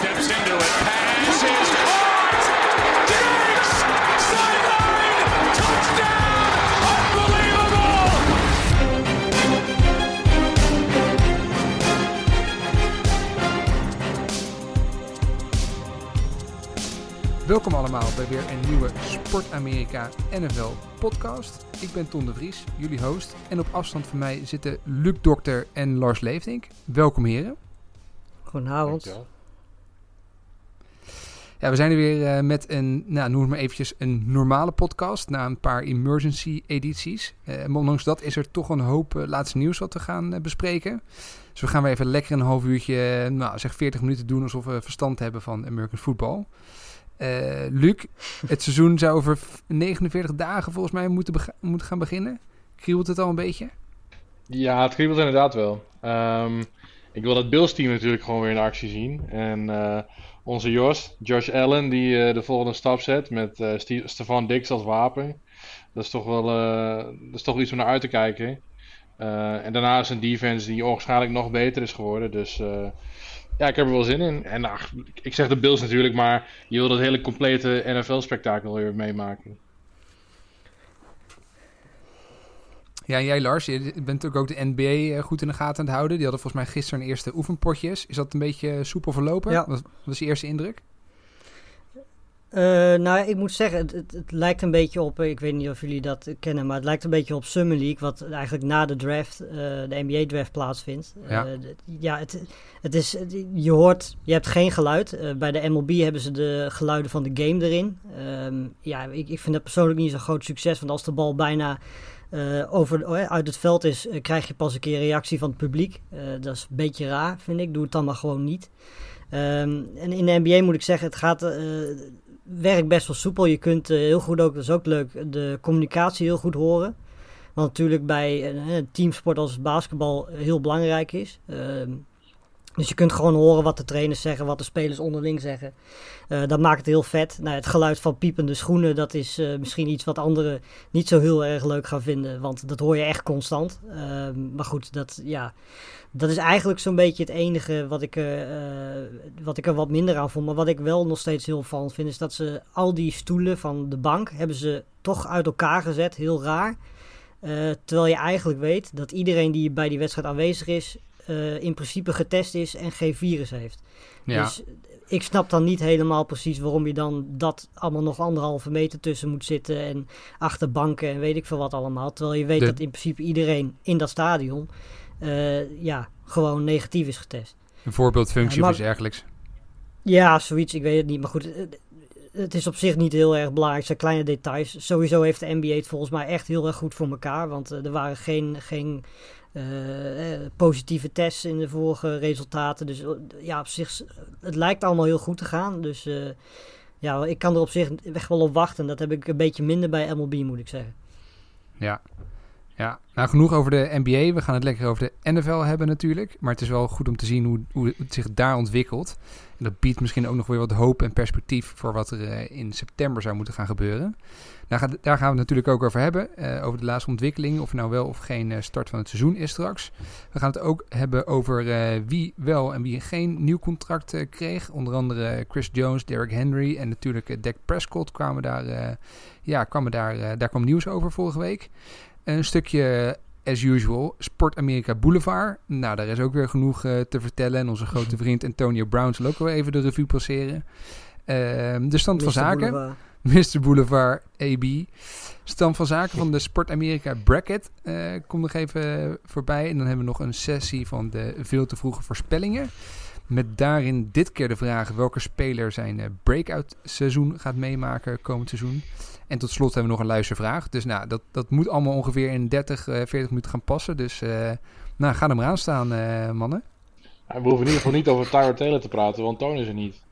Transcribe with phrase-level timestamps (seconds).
[0.00, 0.72] steps into it.
[0.86, 2.44] Pass is caught.
[3.10, 3.70] Diggs!
[4.30, 5.28] Sideline!
[5.58, 6.48] Touchdown!
[6.88, 8.08] Unbelievable!
[17.46, 21.66] Welkom allemaal bij weer een nieuwe Sport Amerika NFL podcast.
[21.80, 23.36] Ik ben Ton de Vries, jullie host.
[23.48, 26.66] En op afstand van mij zitten Luc Dokter en Lars Leefdink.
[26.84, 27.56] Welkom heren.
[28.42, 29.20] Goedenavond.
[31.60, 35.30] Ja, we zijn er weer eh, met een, nou, noem maar eventjes een normale podcast
[35.30, 37.34] na een paar emergency edities.
[37.44, 40.42] Eh, maar ondanks dat is er toch een hoop eh, laatste nieuws wat we gaan
[40.42, 41.02] bespreken.
[41.52, 44.64] Dus we gaan weer even lekker een half uurtje, nou zeg 40 minuten doen alsof
[44.64, 46.44] we verstand hebben van American football.
[47.70, 48.04] Luc,
[48.46, 52.40] het seizoen zou over 49 dagen volgens mij moeten, moeten gaan beginnen.
[52.76, 53.68] Kriebelt het al een beetje?
[54.46, 55.84] Ja, het kriebelt inderdaad wel.
[56.00, 56.60] Ehm,
[57.12, 59.28] ik wil dat Bills team natuurlijk gewoon weer in actie zien.
[59.28, 59.68] En
[60.50, 64.70] onze Jos, Josh Allen, die eh, de volgende stap zet met eh Ste- Stefan Dix
[64.70, 65.40] als wapen.
[65.94, 68.60] Dat is toch wel eh, dat is toch iets om naar uit te kijken.
[69.64, 72.30] En daarnaast een defense die waarschijnlijk nog beter is geworden.
[72.30, 72.56] Dus
[73.58, 74.44] ja, ik heb er wel zin in.
[74.44, 74.70] En
[75.22, 79.58] ik zeg de Bills natuurlijk, maar je wil dat hele complete NFL-spektakel weer meemaken.
[83.10, 85.78] Ja, en jij Lars, je bent natuurlijk ook de NBA eh, goed in de gaten
[85.78, 86.16] aan het houden.
[86.16, 88.06] Die hadden volgens mij gisteren een eerste oefenpotjes.
[88.06, 89.52] Is dat een beetje soepel verlopen?
[89.52, 89.64] Ja.
[89.68, 90.82] Wat was je eerste indruk?
[92.48, 92.62] Eh,
[92.94, 95.68] nou, ik moet zeggen, het, het, het lijkt een beetje op, eh, ik weet niet
[95.68, 98.84] of jullie dat kennen, maar het lijkt een beetje op Summer League, wat eigenlijk na
[98.86, 101.14] de draft, eh, de NBA-draft plaatsvindt.
[101.28, 101.46] Ja.
[101.46, 102.42] Eh, het,
[102.82, 105.12] het is, het- je hoort, je hebt geen geluid.
[105.12, 107.98] Eh, bij de MLB hebben ze de geluiden van de game erin.
[108.16, 111.34] Ehm, ja, ik, ik vind dat persoonlijk niet zo'n groot succes, want als de bal
[111.34, 111.78] bijna
[112.30, 115.48] eh, over, oh, uit het veld is, eh, krijg je pas een keer reactie van
[115.48, 116.02] het publiek.
[116.08, 117.74] Eh, dat is een beetje raar, vind ik.
[117.74, 118.70] Doe het dan maar gewoon niet.
[119.30, 121.40] Ehm, en in de NBA moet ik zeggen, het gaat,
[122.42, 123.44] werkt best wel soepel.
[123.44, 126.96] Je kunt heel goed ook, dat is ook leuk, de communicatie heel goed horen.
[127.54, 131.40] Want natuurlijk bij een, teamsport als basketbal heel belangrijk is.
[132.80, 135.72] Dus je kunt gewoon horen wat de trainers zeggen, wat de spelers onderling zeggen.
[136.28, 137.38] Eh, dat maakt het heel vet.
[137.42, 141.20] Nou, het geluid van piepende schoenen, dat is eh, misschien iets wat anderen niet zo
[141.20, 142.40] heel erg leuk gaan vinden.
[142.40, 143.80] Want dat hoor je echt constant.
[143.90, 145.52] Ehm, maar goed, dat, ja,
[146.10, 148.24] dat is eigenlijk zo'n beetje het enige wat ik, eh,
[149.42, 150.46] wat ik er wat minder aan vond.
[150.46, 153.58] Maar wat ik wel nog steeds heel van vind, is dat ze al die stoelen
[153.58, 156.14] van de bank hebben ze toch uit elkaar gezet.
[156.14, 156.76] Heel raar.
[157.84, 160.98] Terwijl je eigenlijk weet dat iedereen die bij die wedstrijd aanwezig is,
[161.30, 163.82] eh, in principe getest is en geen virus heeft.
[164.24, 164.42] Ja.
[164.42, 164.62] Dus
[165.06, 169.28] ik snap dan niet helemaal precies waarom je dan dat allemaal nog anderhalve meter tussen
[169.28, 170.08] moet zitten en
[170.38, 172.12] achter banken en weet ik veel wat allemaal.
[172.12, 174.68] Terwijl je weet De- dat in principe iedereen in dat stadion
[175.18, 177.56] eh, ja, gewoon negatief is getest.
[177.84, 179.24] Een voorbeeldfunctie Ja, maar- of iets dergelijks.
[180.02, 181.20] Ja, zoiets, ik weet het niet.
[181.20, 181.48] Maar goed,
[182.32, 183.84] het- is op zich niet heel erg belangrijk.
[183.86, 184.86] Zijn kleine details.
[184.86, 187.48] Sowieso heeft de NBA het volgens mij echt heel erg goed voor elkaar.
[187.48, 189.39] Want eh, er waren geen, geen eh, eh,
[190.56, 192.86] positieve tests in de vorige resultaten.
[192.86, 193.08] Dus eh,
[193.40, 194.00] ja, op zich,
[194.40, 195.80] het lijkt allemaal heel goed te gaan.
[195.80, 196.30] Dus eh,
[196.98, 197.90] ja, ik kan er op zich
[198.28, 198.86] wel op wachten.
[198.86, 200.94] Dat heb ik een beetje minder bij MLB, moet ik zeggen.
[201.76, 202.00] Ja.
[202.76, 204.34] Ja, nou genoeg over de NBA.
[204.34, 206.36] We gaan het lekker over de NFL hebben natuurlijk.
[206.38, 209.18] Maar het is wel goed om te zien hoe, hoe het zich daar ontwikkelt.
[209.58, 212.58] En dat biedt misschien ook nog weer wat hoop en perspectief voor wat er eh,
[212.58, 214.16] in september zou moeten gaan gebeuren.
[214.78, 216.36] Ga- daar gaan we het natuurlijk ook over hebben.
[216.36, 217.60] eh, over de laatste ontwikkeling.
[217.60, 219.92] Of er nou wel of geen eh, start van het seizoen is straks.
[220.32, 224.70] We gaan het ook hebben over eh, wie wel en wie geen nieuw contract kreeg.
[224.70, 228.96] Onder andere Chris Jones, Derrick Henry en natuurlijk Dak Prescott kwamen daar,
[229.42, 231.68] ja, kwamen daar, daar kwam nieuws over vorige week.
[232.24, 235.58] Een stukje, as usual, Sport Amerika Boulevard.
[235.66, 237.60] Nou, daar is ook weer genoeg te vertellen.
[237.60, 240.64] En onze grote vriend Antonio Brown zal ook wel even de revue passeren.
[241.24, 242.70] Ehm, de stand van zaken.
[242.70, 242.98] Boulevard.
[243.32, 243.60] Mr.
[243.60, 244.64] Boulevard AB.
[245.44, 247.94] Stand van zaken van de Sport Amerika Bracket eh
[248.26, 249.68] komt nog even voorbij.
[249.68, 252.70] En dan hebben we nog een sessie van de veel te vroege voorspellingen.
[253.26, 258.48] Met daarin dit keer de vraag welke speler zijn eh, breakout seizoen gaat meemaken komend
[258.48, 258.82] seizoen.
[259.26, 260.68] En tot slot hebben we nog een luistervraag.
[260.68, 263.96] Dus nou, dat, dat moet allemaal ongeveer in 30, eh 40 minuten gaan passen.
[263.96, 264.50] Dus eh,
[264.96, 266.62] nou, ga er maar aan staan, eh, mannen.
[267.26, 269.74] We hoeven in ieder geval niet over Tyler Taylor te praten, want Toon is er
[269.74, 270.02] niet.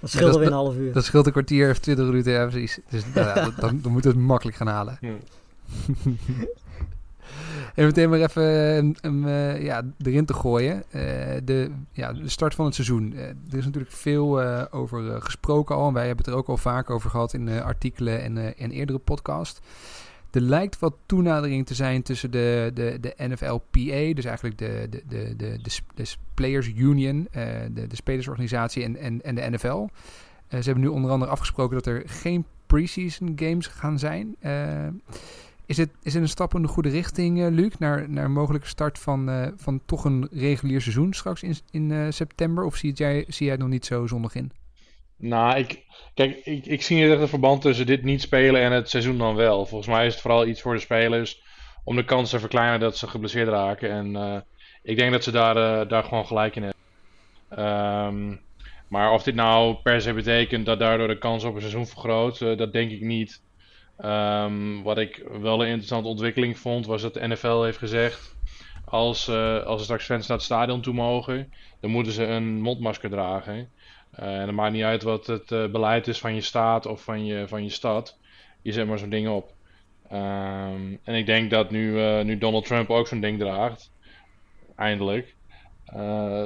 [0.00, 0.92] Dat scheelt dat- weer een half uur.
[0.92, 2.78] Dat scheelt een kwartier of 20 minuten, ja precies.
[2.90, 4.98] Dus nou, ja, dan, dan moeten we het makkelijk gaan halen.
[5.00, 5.12] Hm.
[7.74, 10.82] En meteen maar even hem, hem, eh, ja, erin te gooien.
[10.90, 11.02] Eh,
[11.44, 13.12] de, ja, de start van het seizoen.
[13.16, 15.88] Eh, er is natuurlijk veel eh, over eh, gesproken al.
[15.88, 18.64] En wij hebben het er ook al vaak over gehad in eh, artikelen en, eh,
[18.64, 19.60] en eerdere podcast.
[20.30, 25.02] Er lijkt wat toenadering te zijn tussen de, de, de NFLPA, dus eigenlijk de, de,
[25.08, 25.58] de, de,
[25.94, 29.66] de, Players Union, uh, de, de spelersorganisatie en, en, en de NFL.
[29.66, 29.88] Uh,
[30.48, 34.36] ze hebben nu onder andere afgesproken dat er geen preseason games gaan zijn.
[34.40, 34.86] Uh,
[35.66, 38.66] is, het, is het een stap in de goede richting, Luc, naar, naar een mogelijke
[38.66, 42.64] start van, van toch een regulier seizoen straks in, in september?
[42.64, 44.52] Of zie jij, zie jij het nog niet zo zonnig in?
[45.18, 45.84] Nou, ik,
[46.14, 49.18] kijk, ik, ik zie niet echt een verband tussen dit niet spelen en het seizoen
[49.18, 49.66] dan wel.
[49.66, 51.42] Volgens mij is het vooral iets voor de spelers
[51.84, 53.90] om de kans te verkleinen dat ze geblesseerd raken.
[53.90, 54.36] En uh,
[54.82, 56.76] ik denk dat ze daar, uh, daar gewoon gelijk in hebben.
[57.66, 58.40] Um,
[58.88, 62.40] maar of dit nou per se betekent dat daardoor de kans op een seizoen vergroot,
[62.40, 63.42] uh, dat denk ik niet.
[64.04, 68.36] Um, wat ik wel een interessante ontwikkeling vond, was dat de NFL heeft gezegd:
[68.84, 69.28] als,
[69.64, 73.70] als er straks fans naar het stadion toe mogen, dan moeten ze een mondmasker dragen.
[74.20, 77.02] Uh, en het maakt niet uit wat het uh, beleid is van je staat of
[77.02, 78.16] van je, van je stad.
[78.62, 79.52] Je zet maar zo'n ding op.
[80.12, 83.90] Um, en ik denk dat nu, uh, nu Donald Trump ook zo'n ding draagt,
[84.76, 85.34] eindelijk,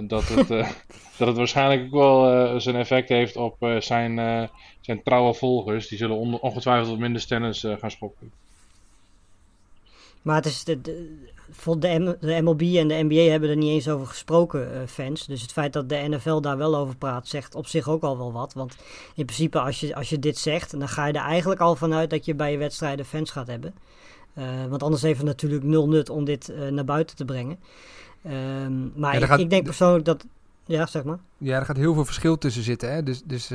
[0.03, 0.49] dat, het,
[1.19, 4.49] dat het waarschijnlijk ook wel zijn effect heeft op zijn,
[4.81, 5.89] zijn trouwe volgers.
[5.89, 8.33] Die zullen on ongetwijfeld wat minder stennis gaan schoppen.
[10.23, 11.29] Maar het is de, de,
[11.79, 15.27] de, de, MLB en de NBA hebben er niet eens over gesproken, uh, fans.
[15.27, 18.19] Dus het feit dat de NFL daar wel over praat, zegt op zich ook al
[18.19, 18.53] wel wat.
[18.53, 18.77] Want
[19.15, 22.11] in principe, als je, als je dit zegt, dan ga je er eigenlijk al vanuit
[22.11, 23.75] dat je bij je wedstrijden fans gaat hebben.
[24.39, 27.59] Uh, want anders heeft het natuurlijk nul nut om dit uh, naar buiten te brengen.
[28.27, 30.25] Um, maar ja, ik, gaat, ik, denk persoonlijk dat.
[30.65, 31.19] Ja, zeg maar.
[31.39, 32.93] Ja, er gaat heel veel verschil tussen zitten.
[32.93, 33.03] Hè?
[33.03, 33.47] Dus, dus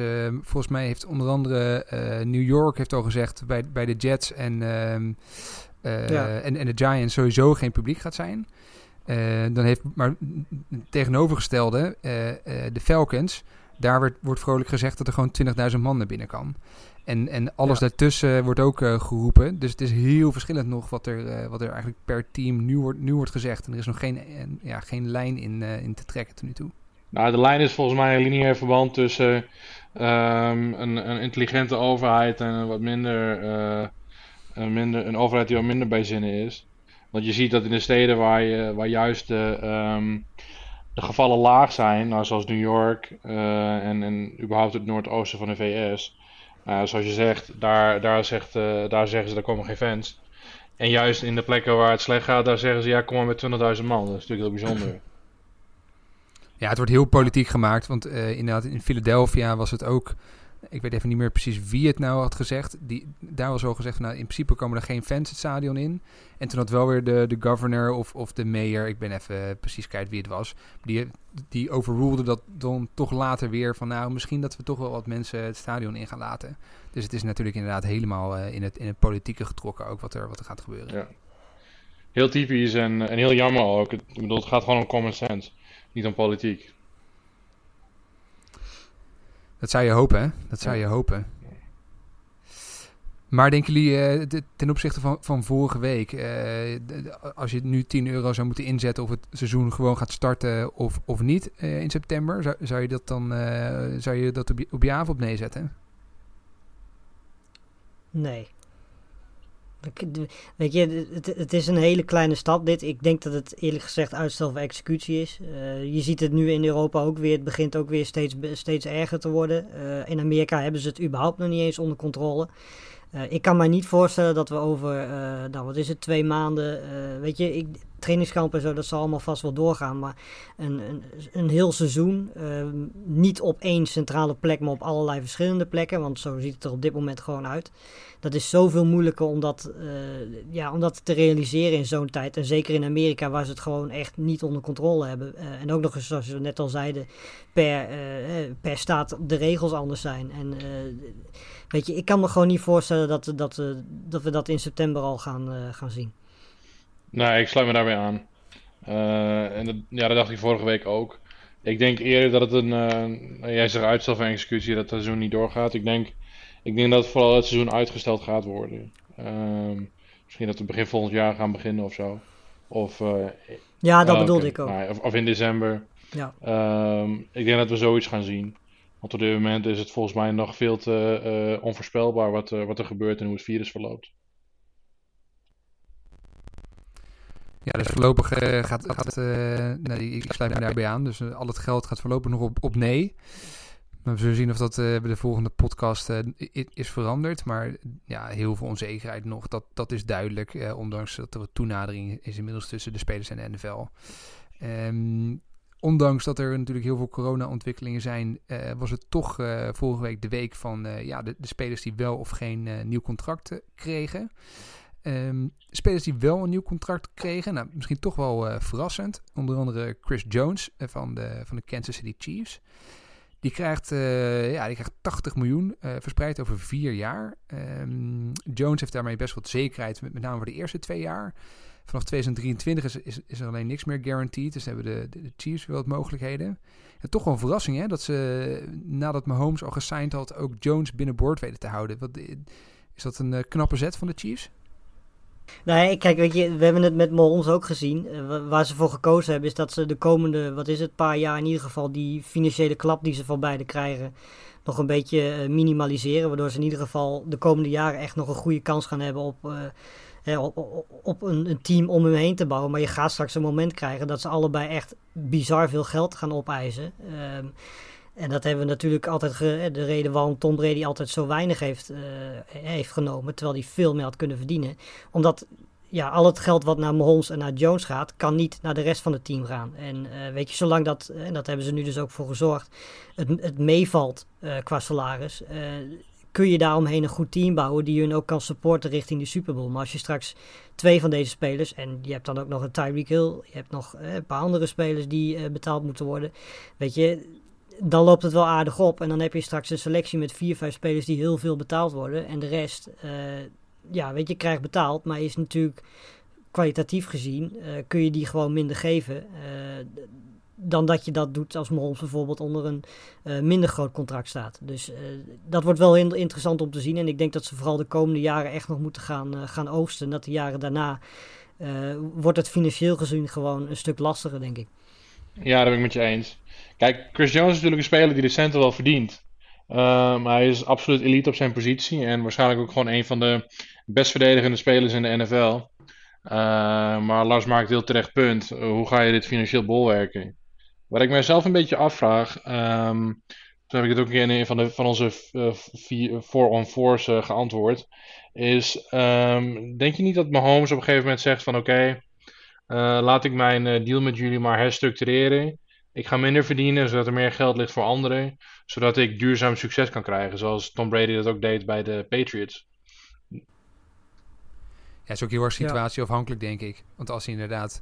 [0.41, 1.85] volgens mij heeft onder andere
[2.25, 4.61] New York heeft al gezegd bij, bij de Jets en.
[5.87, 6.39] Ehm, uh, ja.
[6.39, 8.47] en, en de Giants sowieso geen publiek gaat zijn.
[9.05, 9.17] Uh,
[9.51, 10.15] dan heeft maar
[10.89, 12.11] tegenovergestelde, uh,
[12.73, 13.43] de Falcons,
[13.77, 15.31] daar wordt, wordt vrolijk gezegd dat er gewoon
[15.71, 16.55] 20.000 man naar binnen kan.
[17.05, 17.87] En, en alles ja.
[17.87, 19.59] daartussen wordt ook geroepen.
[19.59, 22.99] Dus het is heel verschillend nog wat er, wat er eigenlijk per team nu wordt,
[22.99, 23.65] nu wordt gezegd.
[23.65, 24.19] En er is nog geen,
[24.61, 26.69] ja, geen lijn in, in te trekken tot nu toe.
[27.09, 32.41] Nou, de lijn is volgens mij een lineair verband tussen um, een, een, intelligente overheid
[32.41, 33.41] en een wat minder
[34.57, 36.67] een, minder, een overheid die wat minder bij zinnen is.
[37.09, 39.59] Want je ziet dat in de steden waar, je, waar juist de,
[39.97, 40.25] um,
[40.93, 45.47] de gevallen laag zijn, nou, zoals New York uh, en, en überhaupt het noordoosten van
[45.47, 46.17] de VS.
[46.67, 50.19] Uh, zoals je zegt, daar, daar, zegt, uh, daar zeggen ze, daar komen geen fans.
[50.75, 53.25] En juist in de plekken waar het slecht gaat, daar zeggen ze, ja, kom maar
[53.25, 54.05] met 20.000 man.
[54.05, 54.99] Dat is natuurlijk heel bijzonder.
[56.57, 60.15] Ja, het wordt heel politiek gemaakt, want inderdaad in Philadelphia was het ook
[60.69, 62.77] ik weet even niet meer precies wie het nou had gezegd.
[62.79, 66.01] Die, daar was al gezegd nou, in principe komen er geen fans het stadion in.
[66.37, 69.57] En toen had wel weer de, de governor of, of de mayor, ik ben even
[69.59, 70.55] precies kwijt wie het was.
[70.83, 71.07] Die,
[71.49, 71.69] die
[72.23, 75.57] dat dan toch later weer van, nou, misschien dat we toch wel wat mensen het
[75.57, 76.57] stadion in gaan laten.
[76.91, 80.13] Dus het is natuurlijk inderdaad helemaal uh, in, het, in het politieke getrokken ook wat
[80.13, 80.93] er, wat er gaat gebeuren.
[80.93, 81.07] Ja.
[82.11, 83.93] Heel typisch en, en heel jammer ook.
[83.93, 85.51] Ik bedoel, het gaat gewoon om common sense,
[85.91, 86.73] niet om politiek.
[89.59, 90.29] Dat zou je hopen, hè?
[90.49, 91.25] Dat zou je hopen.
[93.27, 96.79] Maar denken jullie uh, ten opzichte van, van vorige week, uh,
[97.35, 100.99] als je nu 10 euro zou moeten inzetten of het seizoen gewoon gaat starten of,
[101.05, 103.27] of niet uh, in september, zou, zou, je dat dan
[104.01, 105.73] zou je dat op je, op je avond neerzetten?
[108.09, 108.47] Nee.
[110.55, 112.81] Weet je, het, is een hele kleine stap dit.
[112.81, 115.39] Ik denk dat het eerlijk gezegd uitstel van executie is.
[115.41, 117.31] Uh, je ziet het nu in Europa ook weer.
[117.31, 119.67] Het begint ook weer steeds, steeds erger te worden.
[119.75, 122.47] Uh, in Amerika hebben ze het überhaupt nog niet eens onder controle.
[123.11, 125.07] Uh, ik kan me niet voorstellen dat we over,
[125.51, 126.81] nou wat is het, twee maanden,
[127.21, 127.67] weet je, ik,
[127.99, 129.99] trainingskamp en zo, dat zal allemaal vast wel doorgaan.
[129.99, 130.15] Maar
[130.57, 132.31] een, een, een heel seizoen,
[133.05, 136.01] niet op één centrale plek, maar op allerlei verschillende plekken.
[136.01, 137.71] Want zo ziet het er op dit moment gewoon uit
[138.19, 139.71] dat is zoveel moeilijker om dat,
[140.49, 142.37] ja, om dat te realiseren in zo'n tijd.
[142.37, 145.35] En zeker in Amerika, waar ze het gewoon echt niet onder controle hebben.
[145.35, 147.07] En ook nog eens, zoals we net al zeiden,
[147.53, 147.87] per,
[148.61, 150.31] per staat de regels anders zijn.
[150.31, 150.53] En
[151.67, 155.01] weet je, ik kan me gewoon niet voorstellen dat, dat, dat we dat in september
[155.01, 156.11] al gaan, gaan zien.
[157.09, 158.27] Nee, ik sluit me daarbij aan.
[159.51, 161.19] en dat, ja, dat dacht ik vorige week ook.
[161.61, 165.31] Ik denk eerder dat het een, jij zegt uitstel van executie, dat het zo niet
[165.31, 165.73] doorgaat.
[165.73, 166.07] Ik denk
[166.67, 168.91] ik denk dat vooral het seizoen uitgesteld gaat worden.
[169.19, 169.91] Um,
[170.25, 172.19] misschien dat we begin volgend jaar gaan beginnen of zo.
[172.67, 173.25] Of, uh,
[173.79, 174.69] ja, dat uh, bedoelde ik ook.
[174.69, 175.83] Nou, of, of, in december.
[176.11, 176.33] Ja.
[177.01, 178.55] Um, ik denk dat we zoiets gaan zien.
[179.07, 181.21] Want op dit moment is het volgens mij nog veel te
[181.59, 184.11] uh, onvoorspelbaar wat, wat er gebeurt en hoe het virus verloopt.
[187.63, 188.27] Ja, dus voorlopig
[188.67, 189.15] gaat, gaat
[189.81, 191.03] nee, ik sluit me daarbij aan.
[191.03, 193.15] Dus al het geld gaat voorlopig nog op, op nee.
[194.03, 196.19] we zullen zien of dat uh, bij de volgende podcast uh,
[196.73, 197.45] is veranderd.
[197.45, 199.47] Maar ja, heel veel onzekerheid nog.
[199.47, 200.53] Dat, dat is duidelijk.
[200.53, 203.85] Uh, ondanks dat er wat toenadering is inmiddels tussen de spelers en de NFL.
[204.59, 205.35] Ehm,
[205.79, 208.39] ondanks dat er natuurlijk heel veel corona-ontwikkelingen zijn,
[208.77, 209.35] was het toch
[209.71, 213.61] vorige week de week van ja, de, de, spelers die wel of geen nieuw contract
[213.75, 214.31] kregen.
[215.01, 219.21] Um, spelers die wel een nieuw contract kregen, nou, misschien toch wel verrassend.
[219.33, 222.61] Onder andere Chris Jones van, de, van de Kansas City Chiefs.
[223.39, 223.89] Die krijgt,
[224.53, 227.35] ja, die krijgt 80 miljoen verspreid over vier jaar.
[227.81, 231.33] Um, Jones heeft daarmee best wat zekerheid, met, met name voor de eerste twee jaar.
[231.87, 234.53] Vanaf 2023 is, is, er alleen niks meer guaranteed.
[234.53, 236.59] Dus hebben de, Chiefs wel wat mogelijkheden.
[236.99, 240.35] En toch wel een verrassing hè, dat ze nadat Mahomes al gesigned had...
[240.35, 241.97] ook Jones binnenboord weten te houden.
[241.99, 242.17] Wat,
[242.93, 244.49] is dat een uh, knappe zet van de Chiefs?
[245.63, 248.07] Nee, kijk, weet je, we hebben het met Mahomes ook gezien.
[248.11, 251.17] Uh, waar ze voor gekozen hebben is dat ze de komende, wat is het, paar
[251.17, 254.13] jaar in ieder geval die financiële klap die ze van beide krijgen
[254.63, 256.27] nog een beetje uh, minimaliseren.
[256.27, 259.21] Waardoor ze in ieder geval de komende jaren echt nog een goede kans gaan hebben
[259.21, 259.35] op,
[260.35, 262.71] op, een, een, team om hem heen te bouwen.
[262.71, 266.33] Maar je gaat straks een moment krijgen dat ze allebei echt bizar veel geld gaan
[266.33, 266.91] opeisen.
[267.09, 267.45] Ehm,
[268.13, 269.37] en dat hebben we natuurlijk altijd
[269.73, 271.97] de reden waarom Tom Brady altijd zo weinig heeft, uh,
[272.47, 274.77] heeft genomen, terwijl hij veel meer had kunnen verdienen.
[275.11, 275.45] Omdat
[275.89, 278.81] ja, al het geld wat naar Mahomes en naar Jones gaat, kan niet naar de
[278.81, 279.75] rest van het team gaan.
[279.75, 282.75] En uh, weet je, zolang dat, en dat hebben ze nu dus ook voor gezorgd,
[283.15, 285.41] het, het meevalt uh, qua salaris,
[286.37, 289.53] kun je daaromheen een goed team bouwen die hun ook kan supporten richting de Super
[289.53, 289.69] Bowl.
[289.69, 290.35] Maar als je straks
[290.75, 293.71] twee van deze spelers, en je hebt dan ook nog een Tyreek Hill, je hebt
[293.71, 296.31] nog een paar andere spelers die betaald moeten worden,
[296.77, 297.37] weet je,
[297.79, 299.01] dan loopt het wel aardig op.
[299.01, 301.91] En dan heb je straks een selectie met vier, vijf spelers die heel veel betaald
[301.91, 302.27] worden.
[302.27, 303.11] En de rest, uh,
[303.91, 305.03] ja, weet je, krijgt betaald.
[305.03, 305.83] Maar is natuurlijk
[306.51, 309.25] kwalitatief gezien, kun je die gewoon minder geven.
[310.59, 312.83] Dan dat je dat doet als Mahomes bijvoorbeeld onder een
[313.47, 314.59] minder groot contract staat.
[314.61, 314.91] Dus
[315.49, 316.97] dat wordt wel heel interessant om te zien.
[316.97, 320.05] En ik denk dat ze vooral de komende jaren echt nog moeten gaan, gaan oogsten.
[320.05, 320.99] En dat de jaren daarna
[322.13, 324.67] wordt het financieel gezien gewoon een stuk lastiger, denk ik.
[325.43, 326.39] Ja, dat ben ik met je eens.
[326.77, 329.25] Kijk, Chris Jones is natuurlijk een speler die de centen wel verdient.
[329.69, 333.45] Um, hij is absoluut elite op zijn positie en waarschijnlijk ook gewoon een van de
[333.85, 335.35] best verdedigende spelers in de NFL.
[335.35, 335.61] Uh,
[336.23, 338.49] ehm, maar Lars maakt heel terecht punt.
[338.49, 340.35] hoe ga je dit financieel bolwerken?
[340.87, 343.21] Wat ik mijzelf een beetje afvraag, um,
[343.67, 347.87] toen heb ik het ook in een van, de, van onze 4-on-4's uh, geantwoord,
[348.33, 348.87] is
[349.77, 351.99] denk je niet dat Mahomes op een gegeven moment zegt van oké,
[352.67, 355.59] uh, laat ik mijn uh, deal met jullie maar herstructureren.
[355.93, 358.37] Ik ga minder verdienen, zodat er meer geld ligt voor anderen.
[358.65, 360.37] Zodat ik duurzaam succes kan krijgen.
[360.37, 362.67] Zoals Tom Brady dat ook deed bij de Patriots.
[365.03, 366.83] Ja, is ook heel erg situatieafhankelijk, denk ik.
[366.95, 367.81] Want als hij inderdaad,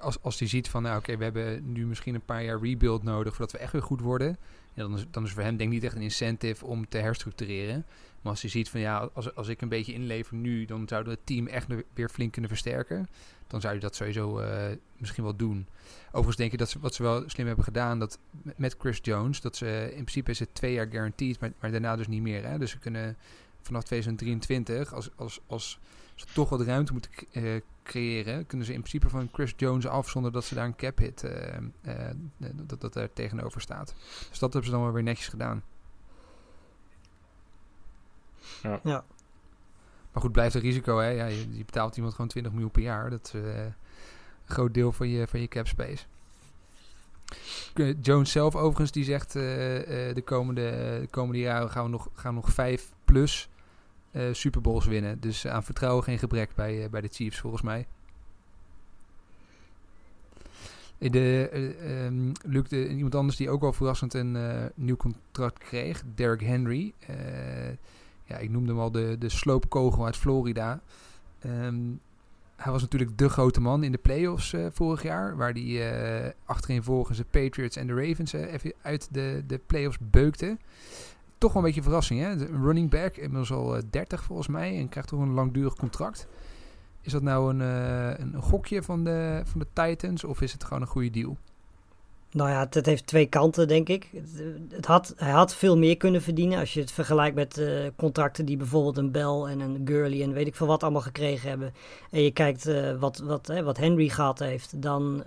[0.00, 3.02] als, als hij ziet van, nou oké, we hebben nu misschien een paar jaar rebuild
[3.02, 4.38] nodig voordat we echt weer goed worden.
[4.74, 7.86] Dan, is, dan is voor hem denk ik niet echt een incentive om te herstructureren.
[8.20, 11.12] Maar als hij ziet van, ja, als, als ik een beetje inlever nu, dan zouden
[11.12, 13.08] we het team echt weer flink kunnen versterken
[13.46, 14.66] dan zou je dat sowieso uh,
[14.96, 15.66] misschien wel doen.
[16.06, 18.18] Overigens denk ik dat ze wat ze wel slim hebben gedaan, dat
[18.56, 21.96] met Chris Jones, dat ze in principe is het twee jaar guaranteed, maar, maar daarna
[21.96, 22.46] dus niet meer.
[22.46, 22.58] Hè?
[22.58, 23.16] Dus ze kunnen
[23.62, 25.78] vanaf 2023, als, als, als
[26.16, 30.08] ze toch wat ruimte moeten uh, creëren, kunnen ze in principe van Chris Jones af
[30.08, 32.10] zonder dat ze daar een cap hit uh,
[32.66, 33.94] dat, dat er tegenover staat.
[34.28, 35.62] Dus dat hebben ze dan wel weer netjes gedaan.
[38.62, 38.80] Ja.
[38.82, 39.04] ja.
[40.12, 40.98] Maar goed, blijft een risico.
[40.98, 41.08] Hè?
[41.08, 43.10] Ja, je, je, betaalt iemand gewoon 20 miljoen per jaar.
[43.10, 43.74] Dat is uh, een
[44.44, 46.04] groot deel van je, van je cap space.
[48.00, 52.08] Jones zelf overigens, die zegt uh, uh, de, komende, de komende jaren gaan we nog,
[52.14, 53.48] gaan we nog vijf plus
[54.32, 55.20] Super Bowls winnen.
[55.20, 57.86] Dus aan vertrouwen geen gebrek bij, bij de Chiefs volgens mij.
[60.98, 64.36] De, Luc, de, iemand anders die ook wel verrassend een
[64.74, 66.92] nieuw contract kreeg, Derrick Henry
[68.26, 70.80] ja, ik noemde hem al de, de sloopkogel uit Florida.
[71.46, 72.00] Um,
[72.56, 75.36] hij was natuurlijk de grote man in de playoffs uh, vorig jaar.
[75.36, 79.60] Waar hij uh, achterin volgens de Patriots en de Ravens uh, even uit de, de
[79.66, 80.56] playoffs beukte.
[81.38, 82.30] Toch wel een beetje verrassing, hè?
[82.30, 84.78] Een running back, inmiddels al 30 volgens mij.
[84.78, 86.28] En krijgt toch een langdurig contract.
[87.00, 87.60] Is dat nou een,
[88.20, 91.36] een gokje van de, van de Titans of is het gewoon een goede deal?
[92.30, 94.10] Nou ja, het, heeft twee kanten, denk ik.
[94.68, 98.44] Het, had, hij had veel meer kunnen verdienen als je het vergelijkt met uh, contracten
[98.44, 101.74] die bijvoorbeeld een Bell en een Gurley en weet ik veel wat allemaal gekregen hebben.
[102.10, 105.24] En je kijkt wat, wat, hè, wat Henry gehad heeft, dan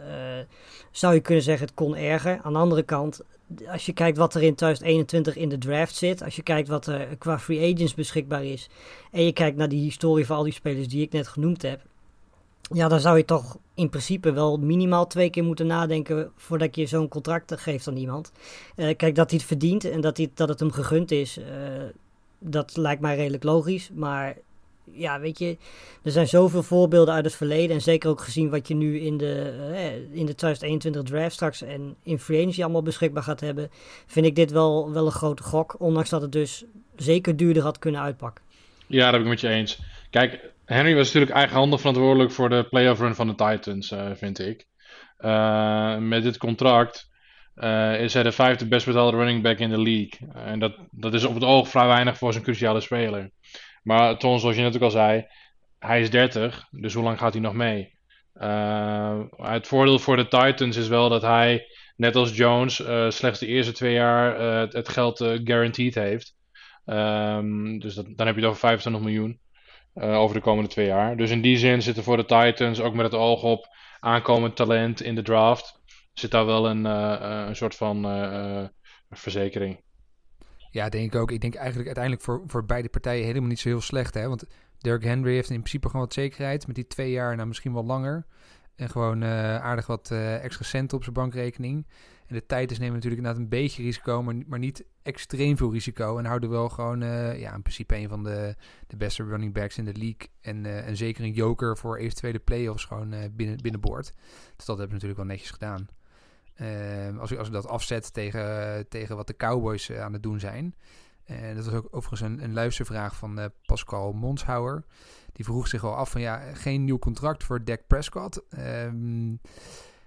[0.92, 2.40] zou je kunnen zeggen het kon erger.
[2.44, 3.22] Aan de andere kant,
[3.68, 6.88] als je kijkt wat er in 2021 in de draft zit, als je kijkt wat
[6.88, 8.70] er qua free agents beschikbaar is
[9.12, 11.82] en je kijkt naar die historie van al die spelers die ik net genoemd heb,
[12.74, 16.86] Ja, dan zou je toch in principe wel minimaal twee keer moeten nadenken voordat je
[16.86, 18.32] zo'n contract geeft aan iemand.
[18.76, 21.46] Uh, kijk, dat hij het verdient en dat, hij, dat het hem gegund is, uh,
[22.40, 23.90] dat lijkt mij redelijk logisch.
[23.94, 24.38] Maar
[24.92, 25.58] ja, weet je,
[26.04, 27.76] er zijn zoveel voorbeelden uit het verleden.
[27.76, 31.62] En zeker ook gezien wat je nu in de, uh, in de 2021 draft straks
[31.62, 33.70] en in free agency allemaal beschikbaar gaat hebben.
[34.06, 35.76] Vind ik dit wel, wel een grote gok.
[35.80, 36.66] Ondanks dat het dus
[36.96, 38.44] zeker duurder had kunnen uitpakken.
[38.88, 39.80] Ja, dat heb ik met je eens.
[40.10, 44.40] Kijk, Henry was natuurlijk eigenhandig verantwoordelijk voor de playoff run van de Titans, uh, vind
[44.40, 44.66] ik.
[45.20, 47.08] Uh, met dit contract
[48.00, 50.32] is hij de vijfde best betaalde running back in de league.
[50.34, 53.32] en dat, dat is op het oog vrij weinig voor zo'n cruciale speler.
[53.84, 55.28] Maar Ton, zoals je net ook al zei,
[55.80, 57.98] hij is 30, dus hoe lang gaat hij nog mee?
[59.38, 62.76] het voordeel voor de Titans is wel dat hij, net als Jones,
[63.08, 66.36] slechts de eerste twee jaar het, het, geld guaranteed heeft.
[66.86, 69.40] Um, dus dan heb je het over 25 miljoen.
[69.94, 71.18] Over de komende twee jaar.
[71.18, 73.68] Dus in die zin zit er voor de Titans, ook met het oog op
[74.00, 75.82] aankomend talent in de draft,
[76.14, 78.02] zit daar wel een, een soort van
[79.10, 79.82] verzekering.
[80.70, 81.32] Ja, denk ik ook.
[81.32, 84.14] Ik denk eigenlijk uiteindelijk voor, voor beide partijen helemaal niet zo heel slecht.
[84.14, 84.28] Hè?
[84.28, 84.44] Want
[84.78, 86.68] Derrick Henry heeft in principe gewoon wat zekerheid.
[86.68, 88.26] Met die twee jaar, nou misschien wel langer.
[88.76, 91.86] En gewoon aardig wat extra centen op zijn bankrekening.
[92.30, 95.72] En de tijd is nemen natuurlijk inderdaad een beetje risico, maar, maar niet extreem veel
[95.72, 96.18] risico.
[96.18, 98.56] En houden wel gewoon uh, ja, in principe een van de,
[98.88, 100.30] de beste running backs in de league.
[100.42, 104.06] En, en zeker een joker voor eventuele playoffs gewoon binnen, binnenboord.
[104.56, 105.88] Dus dat hebben we natuurlijk wel netjes gedaan.
[106.60, 110.76] Ehm, als, als je dat afzet tegen, tegen wat de Cowboys aan het doen zijn.
[111.26, 114.84] En dat was ook overigens een, een luistervraag van Pascal Monshouwer.
[115.34, 118.42] Die vroeg zich al af van ja, geen nieuw contract voor Dak Prescott.
[118.58, 119.40] Um,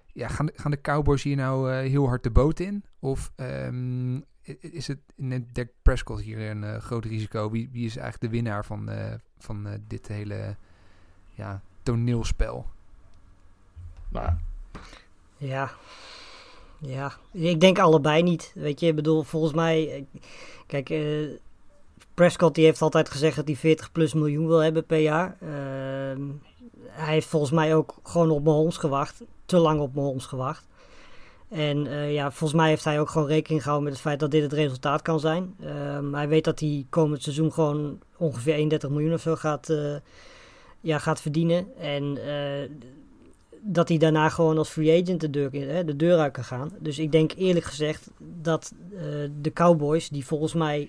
[0.06, 2.84] ja, gaan, de, gaan de Cowboys hier nou uh, heel hard de boot in?
[2.98, 4.24] Of um,
[4.60, 7.50] is het net Dak Prescott hier een uh, groot risico?
[7.50, 10.56] Wie, wie is eigenlijk de winnaar van, uh, van dit hele
[11.30, 12.66] ja, toneelspel?
[14.08, 14.32] Nou.
[15.36, 15.70] Ja.
[16.84, 18.52] Ja, ik denk allebei niet.
[18.54, 20.06] Weet je, ik bedoel, volgens mij...
[20.66, 20.90] Kijk,
[22.14, 25.36] Prescott die heeft altijd gezegd dat hij 40 plus miljoen wil hebben per jaar.
[25.40, 26.22] Ehm,
[26.88, 29.22] hij heeft volgens mij ook gewoon op Mahomes gewacht.
[29.46, 30.66] Te lang op Mahomes gewacht.
[31.48, 34.30] En uh, ja, volgens mij heeft hij ook gewoon rekening gehouden met het feit dat
[34.30, 35.56] dit het resultaat kan zijn.
[35.96, 39.72] Um, hij weet dat hij komend seizoen gewoon ongeveer 31 miljoen of zo gaat,
[40.80, 41.76] ja, gaat verdienen.
[41.76, 42.18] En
[43.64, 46.70] dat hij daarna gewoon als free agent de deur, hè, de deur uit kan gaan.
[46.78, 48.72] Dus ik denk eerlijk gezegd dat
[49.40, 50.88] de Cowboys, die volgens mij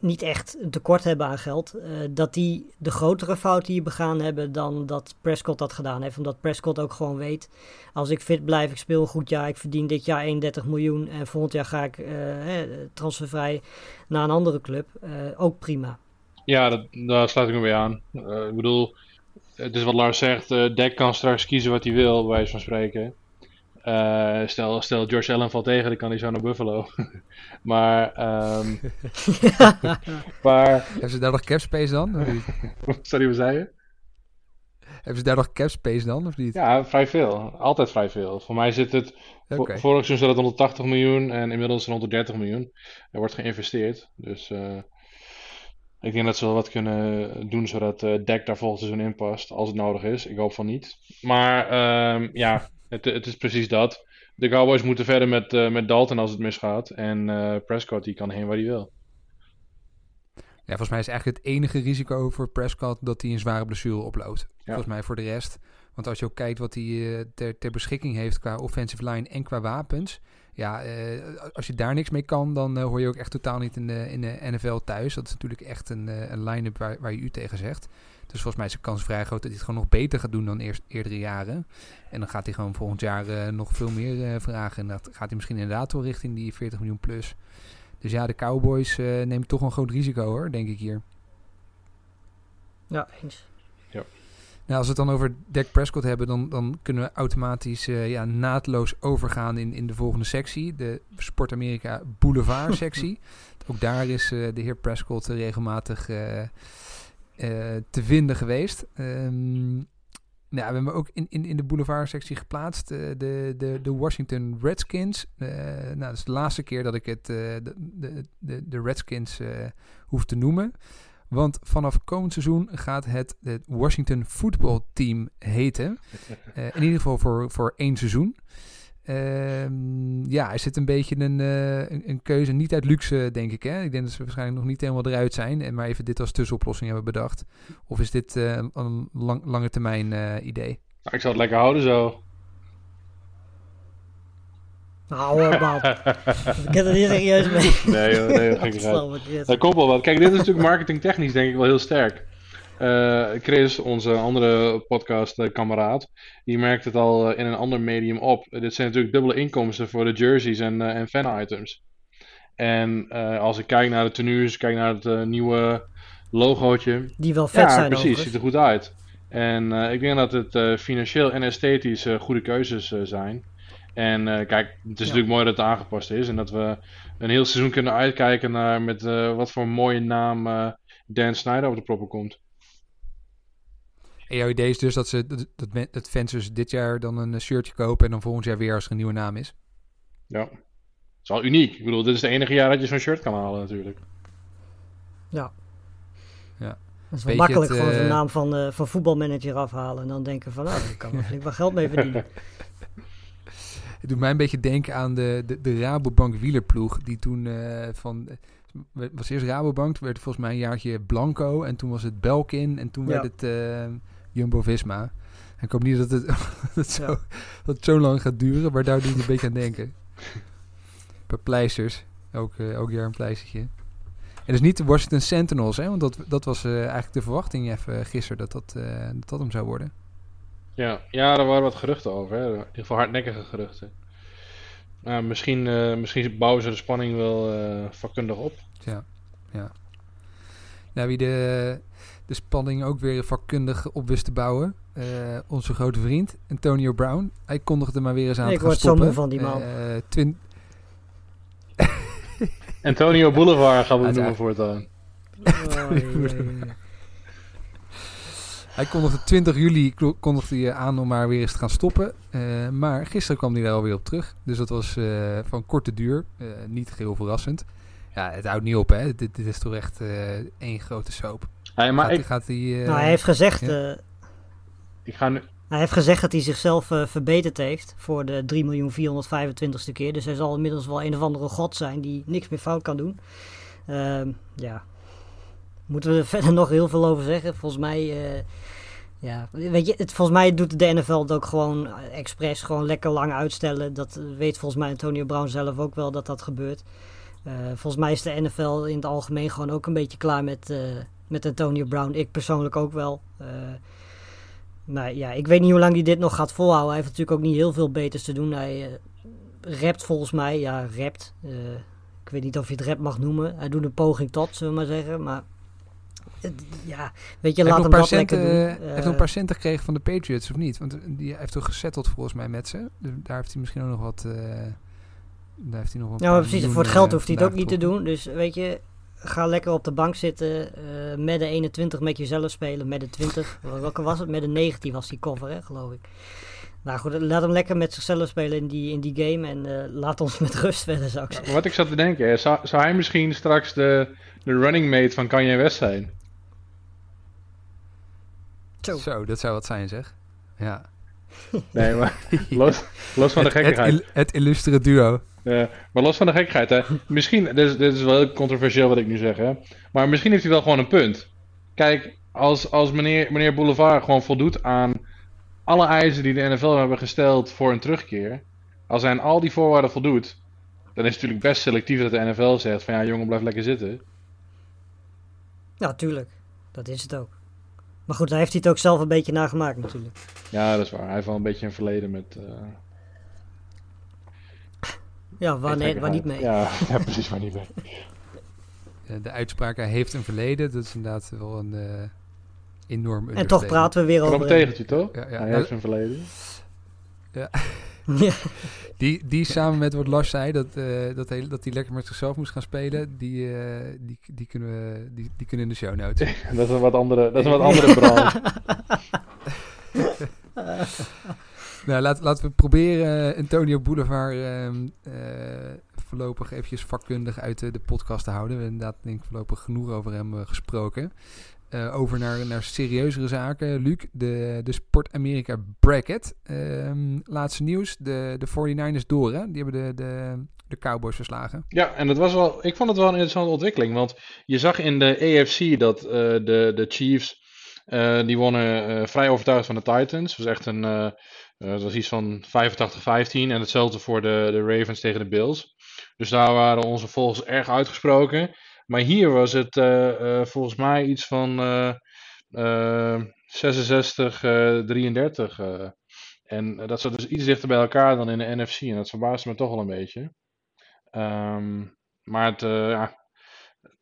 [0.00, 4.20] niet echt een tekort hebben aan geld, uh, dat die de grotere fout hier begaan
[4.20, 6.16] hebben dan dat Prescott dat gedaan heeft.
[6.16, 7.50] Omdat Prescott ook gewoon weet,
[7.92, 11.08] als ik fit blijf, ik speel een goed jaar, ik verdien dit jaar 31 miljoen
[11.08, 11.98] en volgend jaar ga ik
[12.94, 13.60] transfervrij
[14.08, 14.88] naar een andere club.
[15.36, 15.98] Ook prima.
[16.44, 18.00] Ja, dat, daar sluit ik me bij aan.
[18.48, 18.94] ik bedoel,
[19.60, 22.60] het is wat Lars zegt, Dek kan straks kiezen wat hij wil, bij wijze van
[22.60, 23.14] spreken.
[23.84, 26.86] Uh, stel, stel George Allen valt tegen, dan kan hij zo naar Buffalo.
[27.62, 28.02] maar,
[28.58, 28.80] um,
[30.42, 30.86] maar...
[30.90, 32.10] Hebben ze daar nog cap space dan?
[33.02, 33.70] Sorry, wat zei je?
[34.80, 36.54] Hebben ze daar nog cap space dan, of niet?
[36.54, 37.38] Ja, vrij veel.
[37.58, 38.40] Altijd vrij veel.
[38.40, 39.14] Voor mij zit het...
[39.48, 39.78] Okay.
[39.78, 42.72] Vorig seizoen zat het 180 miljoen en inmiddels 130 miljoen.
[43.10, 44.08] Er wordt geïnvesteerd.
[44.16, 44.76] Dus uh,
[46.00, 49.14] ik denk dat ze wel wat kunnen doen zodat uh, Deck daar volgend seizoen in
[49.14, 49.50] past.
[49.50, 50.26] Als het nodig is.
[50.26, 50.96] Ik hoop van niet.
[51.20, 51.64] Maar
[52.14, 54.06] um, ja, het, het, is precies dat.
[54.34, 56.90] De Cowboys moeten verder met, uh, met Dalton als het misgaat.
[56.90, 58.92] En uh, Prescott die kan heen waar hij wil.
[60.34, 63.96] Ja, volgens mij is eigenlijk het enige risico voor Prescott dat hij een zware blessure
[63.96, 64.40] oploopt.
[64.40, 64.64] Ja.
[64.64, 65.58] Volgens mij voor de rest.
[65.94, 69.42] Want als je ook kijkt wat hij ter, ter, beschikking heeft qua offensive line en
[69.42, 70.20] qua wapens.
[70.52, 70.82] Ja,
[71.52, 74.12] als je daar niks mee kan, dan hoor je ook echt totaal niet in de,
[74.12, 75.14] in de NFL thuis.
[75.14, 77.88] Dat is natuurlijk echt een, een line-up waar, waar je u tegen zegt.
[78.30, 80.32] Dus volgens mij is de kans vrij groot dat hij het gewoon nog beter gaat
[80.32, 81.66] doen dan eerst, eerdere jaren.
[82.10, 84.82] En dan gaat hij gewoon volgend jaar uh, nog veel meer uh, vragen.
[84.82, 87.34] En dat gaat hij misschien inderdaad wel richting die 40 miljoen plus.
[87.98, 91.00] Dus ja, de Cowboys uh, nemen toch een groot risico hoor, denk ik hier.
[92.86, 93.46] Ja, eens.
[94.70, 98.24] Nou, als we het dan over Dak Prescott hebben, dan, dan kunnen we automatisch ja,
[98.24, 100.74] naadloos overgaan in, in de volgende sectie.
[100.74, 103.18] De Sport Amerika Boulevard sectie.
[103.66, 106.42] Ook daar is de heer Prescott regelmatig uh,
[107.90, 108.86] te vinden geweest.
[108.98, 109.74] Um,
[110.48, 115.26] nou, we hebben ook in, in, in de boulevard-sectie geplaatst de, de, de Washington Redskins.
[115.36, 119.40] Nou, dat is de laatste keer dat ik het, de, de, de Redskins
[120.06, 120.72] hoef te noemen.
[121.30, 125.98] Want vanaf komend seizoen gaat het het Washington Football Team heten.
[126.74, 128.36] in ieder geval voor, voor één seizoen.
[129.02, 133.52] Ehm, ja, is het een beetje een, eh, een, een keuze niet uit luxe, denk
[133.52, 133.62] ik.
[133.62, 133.82] Hè?
[133.82, 135.62] Ik denk dat ze waarschijnlijk nog niet helemaal eruit zijn.
[135.62, 137.44] En maar even dit als tussenoplossing hebben bedacht.
[137.86, 140.80] Of is dit eh, een lang, lange termijn eh, idee?
[141.02, 142.22] Nou, ik zou het lekker houden zo.
[145.10, 145.84] Nou, hoor, Bob.
[146.68, 147.94] ik heb er niet serieus mee.
[147.94, 148.74] Nee, joh, nee, dat ging
[149.24, 149.46] Chris.
[149.46, 150.02] Dat komt wel wat.
[150.02, 152.26] Kijk, dit is natuurlijk marketingtechnisch denk ik wel heel sterk.
[152.78, 156.08] Eh, Chris, onze andere podcast-kameraad,
[156.44, 158.46] die merkt het al eh, in een ander medium op.
[158.50, 161.82] dit zijn natuurlijk dubbele inkomsten voor de jerseys en, eh, en fan-items.
[162.54, 165.88] En eh, als ik kijk naar de tenues, kijk naar het eh, nieuwe
[166.30, 167.12] logootje.
[167.16, 168.04] Die wel vet ja, zijn precies.
[168.04, 168.24] overigens.
[168.24, 168.94] Ziet er goed uit.
[169.28, 173.44] En eh, ik denk dat het eh, financieel en esthetisch eh, goede keuzes eh, zijn.
[173.94, 176.28] En eh, kijk, het is natuurlijk mooi dat het aangepast is.
[176.28, 176.78] En dat we
[177.18, 180.72] een heel seizoen kunnen uitkijken naar met eh, wat voor mooie naam eh,
[181.06, 182.38] Dan Snyder op de proppen komt.
[184.28, 187.40] En jouw idee is dus dat, ze, dat, dat, fans dus dit jaar dan een
[187.40, 189.54] shirtje kopen en dan volgend jaar weer als er een nieuwe naam is.
[190.26, 190.38] Ja.
[190.38, 190.48] Dat
[191.22, 191.78] is wel uniek.
[191.78, 193.98] Ik bedoel, dit is het enige jaar dat je zo'n shirt kan halen natuurlijk.
[195.28, 195.52] Ja.
[196.58, 196.78] Ja.
[197.08, 200.02] Dat is wel Beetje makkelijk het, gewoon de naam van, eh, van voetbalmanager afhalen.
[200.02, 202.24] En dan denken van, nou, daar kan wel flink wat geld mee verdienen.
[204.00, 206.98] Het doet mij een beetje denken aan de, de, de Rabobank wielerploeg.
[207.02, 208.28] Die toen eh, van...
[208.98, 211.62] Het was eerst Rabobank, toen werd het volgens mij een jaartje Blanco.
[211.62, 213.10] En toen was het Belkin en toen Ja.
[213.10, 213.94] werd het eh,
[214.30, 215.00] Jumbo-Visma.
[215.56, 216.26] En ik hoop niet dat het,
[216.74, 217.18] dat zo, Ja.
[217.64, 219.94] dat het zo lang gaat duren, maar daar doe ik een beetje aan denken.
[221.26, 222.04] Per pleisters.
[222.30, 223.58] Elk, eh, elk jaar een pleistertje.
[224.44, 225.88] En dus niet de Washington Sentinels, hè?
[225.88, 228.72] want dat, dat was eigenlijk de verwachting even gisteren dat dat,
[229.14, 229.92] dat dat hem zou worden.
[230.74, 232.36] Ja, ja, er waren wat geruchten over.
[232.36, 232.44] Hè.
[232.46, 233.92] In ieder geval hardnekkige geruchten.
[235.02, 238.52] Nou, misschien, eh, misschien bouwen ze de spanning wel eh, vakkundig op.
[238.84, 239.04] Ja,
[239.52, 239.70] ja.
[240.92, 241.80] Nou, wie de,
[242.26, 244.74] de spanning ook weer vakkundig op wist te bouwen.
[244.92, 245.04] eh,
[245.46, 247.32] onze grote vriend, Antonio Brown.
[247.46, 249.62] Hij kondigde maar weer eens aan Ik te gaan word zo van die man.
[249.62, 250.38] Eh, twin-
[252.82, 254.86] Antonio Boulevard gaan we noemen voortaan.
[255.44, 255.90] Oh.
[258.80, 262.12] hij kondigde 20 juli kondigde hij aan om maar weer eens te gaan stoppen.
[262.30, 264.34] Eh, maar gisteren kwam hij daar alweer op terug.
[264.42, 266.24] Dus dat was eh, van korte duur.
[266.36, 267.64] Eh, niet geheel verrassend.
[268.14, 269.14] Ja, het houdt niet op, hè.
[269.14, 271.46] Dit, dit is toch echt eh, één grote soap.
[271.74, 272.56] Hey, maar gaat, ik, gaat hij...
[272.80, 273.60] eh, Nou, hij heeft gezegd...
[273.60, 273.90] ja.
[273.90, 273.96] eh,
[275.02, 275.40] ik ga nu...
[275.68, 280.12] Hij heeft gezegd dat hij zichzelf eh, verbeterd heeft voor de 3.425ste keer.
[280.12, 282.96] Dus hij zal inmiddels wel een of andere god zijn die niks meer fout kan
[282.96, 283.20] doen.
[283.86, 284.82] Ehm, ja.
[285.86, 287.56] Moeten we er verder nog heel veel over zeggen?
[287.56, 288.00] Volgens mij,
[288.34, 288.42] eh,
[289.20, 292.84] ja, weet je, het, volgens mij doet de NFL het ook gewoon eh, expres, gewoon
[292.84, 293.94] lekker lang uitstellen.
[293.94, 296.82] Dat weet volgens mij Antonio Brown zelf ook wel dat dat gebeurt.
[297.42, 300.70] Eh, volgens mij is de NFL in het algemeen gewoon ook een beetje klaar met,
[300.70, 300.78] eh,
[301.26, 302.14] met Antonio Brown.
[302.14, 303.20] Ik persoonlijk ook wel.
[303.36, 303.46] Eh,
[304.84, 306.88] nou ja, ik weet niet hoe lang hij dit nog gaat volhouden.
[306.88, 308.52] Hij heeft natuurlijk ook niet heel veel beters te doen.
[308.52, 308.92] Hij eh
[309.60, 310.60] rapt volgens mij.
[310.60, 311.34] Ja, rapt.
[311.42, 311.50] Eh,
[312.22, 313.56] ik weet niet of je het rap mag noemen.
[313.56, 315.22] Hij doet een poging tot, zullen we maar zeggen.
[315.22, 315.42] Maar
[316.84, 318.06] ja, weet je, laat heeft hem dat een lekker paar doen.
[318.06, 320.78] centen, eh, hij heeft nog Eh, een paar centen gekregen van de Patriots, of niet?
[320.78, 322.88] Want eh, die heeft toch gesetteld volgens mij met ze.
[322.98, 324.24] Dus daar heeft hij misschien ook nog wat...
[324.26, 324.32] eh,
[325.56, 326.66] daar heeft hij nog Ja, maar paar precies.
[326.66, 328.04] Voor het geld eh, hoeft hij het ook niet te doen.
[328.04, 328.80] Dus weet je,
[329.14, 330.74] ga lekker op de bank zitten.
[330.74, 332.88] eh, met de 21 met jezelf spelen.
[332.88, 333.58] Met de 20.
[333.80, 334.28] Welke was het?
[334.28, 336.00] Met de 19 was die cover, hè, geloof ik.
[336.82, 339.46] Nou goed, laat hem lekker met zichzelf spelen in die, in die game.
[339.48, 341.46] En eh, laat ons met rust verder, zou ik zeggen.
[341.52, 344.08] Maar wat ik zat te denken, hè, zou, zou hij misschien straks de,
[344.44, 346.10] de running mate van Kanye West zijn?
[348.80, 348.96] Zo.
[348.96, 350.14] Zo, dat zou wat zijn zeg.
[350.58, 350.82] Ja.
[351.70, 352.14] Nee, maar
[352.50, 353.92] los, los van de het, het, gekkigheid.
[353.92, 355.20] il- het illustere duo.
[355.44, 356.80] Ja, maar los van de gekkigheid, hè.
[357.06, 359.52] Misschien, dit is, dit is wel heel controversieel wat ik nu zeg, hè.
[359.92, 361.28] Maar misschien heeft hij wel gewoon een punt.
[361.74, 364.92] Kijk, als, als meneer, meneer Boulevard gewoon voldoet aan
[365.70, 368.42] alle eisen die de NFL hebben gesteld voor een terugkeer.
[368.86, 370.36] Als hij aan al die voorwaarden voldoet,
[370.94, 373.62] dan is het natuurlijk best selectief dat de NFL zegt van ja, jongen, blijf lekker
[373.62, 374.00] zitten.
[375.76, 376.30] Ja, tuurlijk.
[376.70, 377.28] Dat is het ook.
[378.04, 380.16] Maar goed, daar heeft hij het ook zelf een beetje nagemaakt natuurlijk.
[380.50, 381.04] Ja, dat is waar.
[381.04, 382.36] Hij heeft wel een beetje een verleden met...
[382.36, 382.44] eh,
[385.38, 386.40] Ja, waar, nee, waar niet mee.
[386.40, 387.66] Ja, ja, precies, waar niet mee.
[389.06, 390.72] Eh, De uitspraak, hij heeft een verleden.
[390.72, 392.02] Dat is inderdaad wel een eh,
[392.90, 394.46] enorm en toch praten we weer over...
[394.46, 395.08] tegeltje, toch?
[395.14, 395.38] Ja, ja.
[395.38, 396.20] Hij heeft een verleden.
[398.18, 398.32] Ja,
[398.96, 402.06] Die, die samen met wat Lars zei, dat, eh, dat, hij, dat hij lekker met
[402.06, 405.78] zichzelf moest gaan spelen, die, eh, die, die, kunnen we, die, die kunnen in de
[405.78, 406.34] show notes.
[406.56, 408.42] Dat is een wat andere, dat is een wat andere branche.
[411.86, 415.12] nou, laat, laten we proberen eh, Antonio Boulevard ehm, eh,
[415.94, 418.56] voorlopig eventjes vakkundig uit de, de podcast te houden.
[418.56, 421.12] We hebben inderdaad denk ik voorlopig genoeg over hem gesproken.
[421.70, 423.82] Eh, over naar, naar serieuzere zaken.
[423.82, 426.34] Luc, de, de Sport Amerika bracket.
[426.42, 427.96] Ehm, laatste nieuws.
[427.98, 429.50] De, de 49ers door, hè?
[429.50, 431.64] Die hebben de, de, de Cowboys verslagen.
[431.68, 433.94] Ja, en dat was wel, ik vond het wel een interessante ontwikkeling.
[433.94, 434.14] Want
[434.46, 437.40] je zag in de AFC dat eh, de, de Chiefs,
[437.84, 440.36] eh, die wonnen vrij overtuigd van de Titans.
[440.36, 440.82] Het was echt een,
[441.58, 442.50] het was iets van 85-15.
[443.32, 445.74] En hetzelfde voor de, de Ravens tegen de Bills.
[446.16, 448.50] Dus daar waren onze volgers erg uitgesproken.
[448.90, 451.94] Maar hier was het eh, eh, volgens mij iets van eh,
[452.50, 455.58] eh, 66, eh, 33.
[455.58, 455.88] eh.
[456.44, 458.80] en dat zat dus iets dichter bij elkaar dan in de NFC.
[458.80, 460.32] En dat verbaasde me toch wel een beetje.
[461.10, 461.84] Ehm,
[462.22, 463.14] maar het, ja,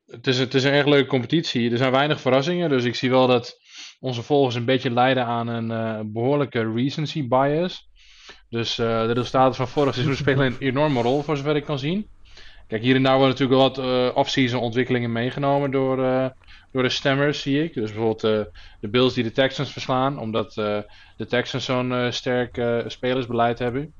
[0.07, 1.71] het, is, het is een erg leuke competitie.
[1.71, 2.69] Er zijn weinig verrassingen.
[2.69, 3.57] Dus ik zie wel dat
[4.01, 7.89] onze volgers een beetje lijden aan een eh, behoorlijke recency bias.
[8.49, 12.09] Dus de resultaten van vorig seizoen spelen een enorme rol, voor zover ik kan zien.
[12.69, 16.27] Kijk, hier en daar worden natuurlijk wel wat eh off-season ontwikkelingen meegenomen door, eh,
[16.73, 17.75] door de stemmers, zie ik.
[17.75, 23.59] Dus bijvoorbeeld eh, de Bills die de Texans verslaan, omdat de Texans zo'n sterk spelersbeleid
[23.59, 23.93] hebben.